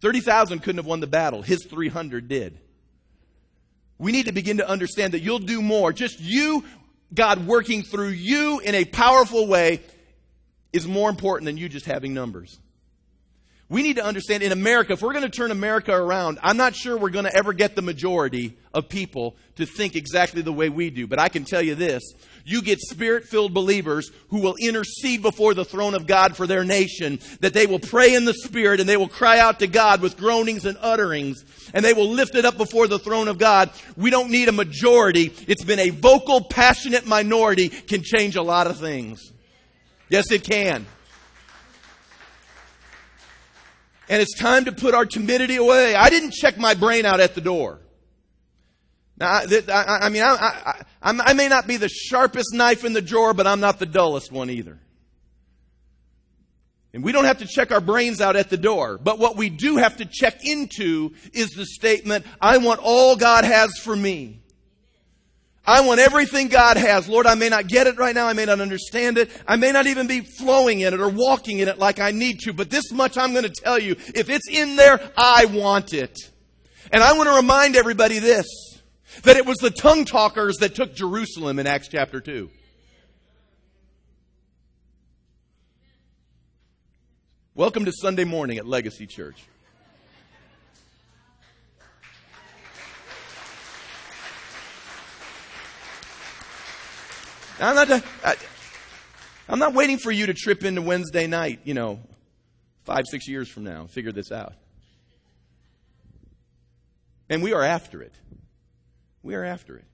[0.00, 1.40] 30,000 couldn't have won the battle.
[1.40, 2.58] His 300 did.
[3.98, 5.92] We need to begin to understand that you'll do more.
[5.92, 6.64] Just you,
[7.12, 9.80] God working through you in a powerful way,
[10.72, 12.58] is more important than you just having numbers.
[13.68, 16.74] We need to understand in America, if we're going to turn America around, I'm not
[16.74, 20.68] sure we're going to ever get the majority of people to think exactly the way
[20.68, 21.06] we do.
[21.06, 22.02] But I can tell you this
[22.44, 26.62] you get spirit filled believers who will intercede before the throne of God for their
[26.62, 30.02] nation, that they will pray in the Spirit and they will cry out to God
[30.02, 31.42] with groanings and utterings,
[31.74, 33.70] and they will lift it up before the throne of God.
[33.96, 35.32] We don't need a majority.
[35.48, 39.20] It's been a vocal, passionate minority can change a lot of things.
[40.08, 40.86] Yes, it can.
[44.08, 45.94] And it's time to put our timidity away.
[45.94, 47.80] I didn't check my brain out at the door.
[49.16, 53.02] Now, I, I, I mean, I, I, may not be the sharpest knife in the
[53.02, 54.78] drawer, but I'm not the dullest one either.
[56.94, 58.98] And we don't have to check our brains out at the door.
[59.02, 63.44] But what we do have to check into is the statement, I want all God
[63.44, 64.38] has for me.
[65.66, 67.08] I want everything God has.
[67.08, 68.28] Lord, I may not get it right now.
[68.28, 69.28] I may not understand it.
[69.48, 72.38] I may not even be flowing in it or walking in it like I need
[72.40, 72.52] to.
[72.52, 73.96] But this much I'm going to tell you.
[74.14, 76.16] If it's in there, I want it.
[76.92, 78.46] And I want to remind everybody this
[79.22, 82.50] that it was the tongue talkers that took Jerusalem in Acts chapter 2.
[87.56, 89.44] Welcome to Sunday morning at Legacy Church.
[97.60, 98.34] I'm not, I,
[99.48, 102.00] I'm not waiting for you to trip into Wednesday night, you know,
[102.82, 104.54] five, six years from now, figure this out.
[107.30, 108.14] And we are after it.
[109.22, 109.84] We are after it.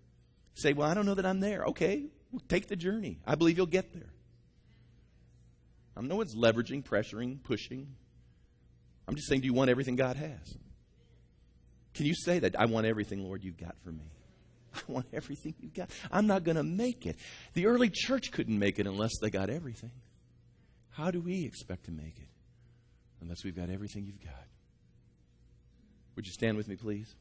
[0.54, 1.64] Say, well, I don't know that I'm there.
[1.66, 3.18] Okay, well, take the journey.
[3.26, 4.08] I believe you'll get there.
[5.96, 7.88] I'm no one's leveraging, pressuring, pushing.
[9.08, 10.56] I'm just saying, do you want everything God has?
[11.94, 12.58] Can you say that?
[12.58, 14.10] I want everything, Lord, you've got for me.
[14.74, 15.90] I want everything you've got.
[16.12, 17.16] I'm not going to make it.
[17.54, 19.90] The early church couldn't make it unless they got everything.
[20.90, 22.28] How do we expect to make it
[23.20, 24.46] unless we've got everything you've got?
[26.16, 27.14] Would you stand with me, please?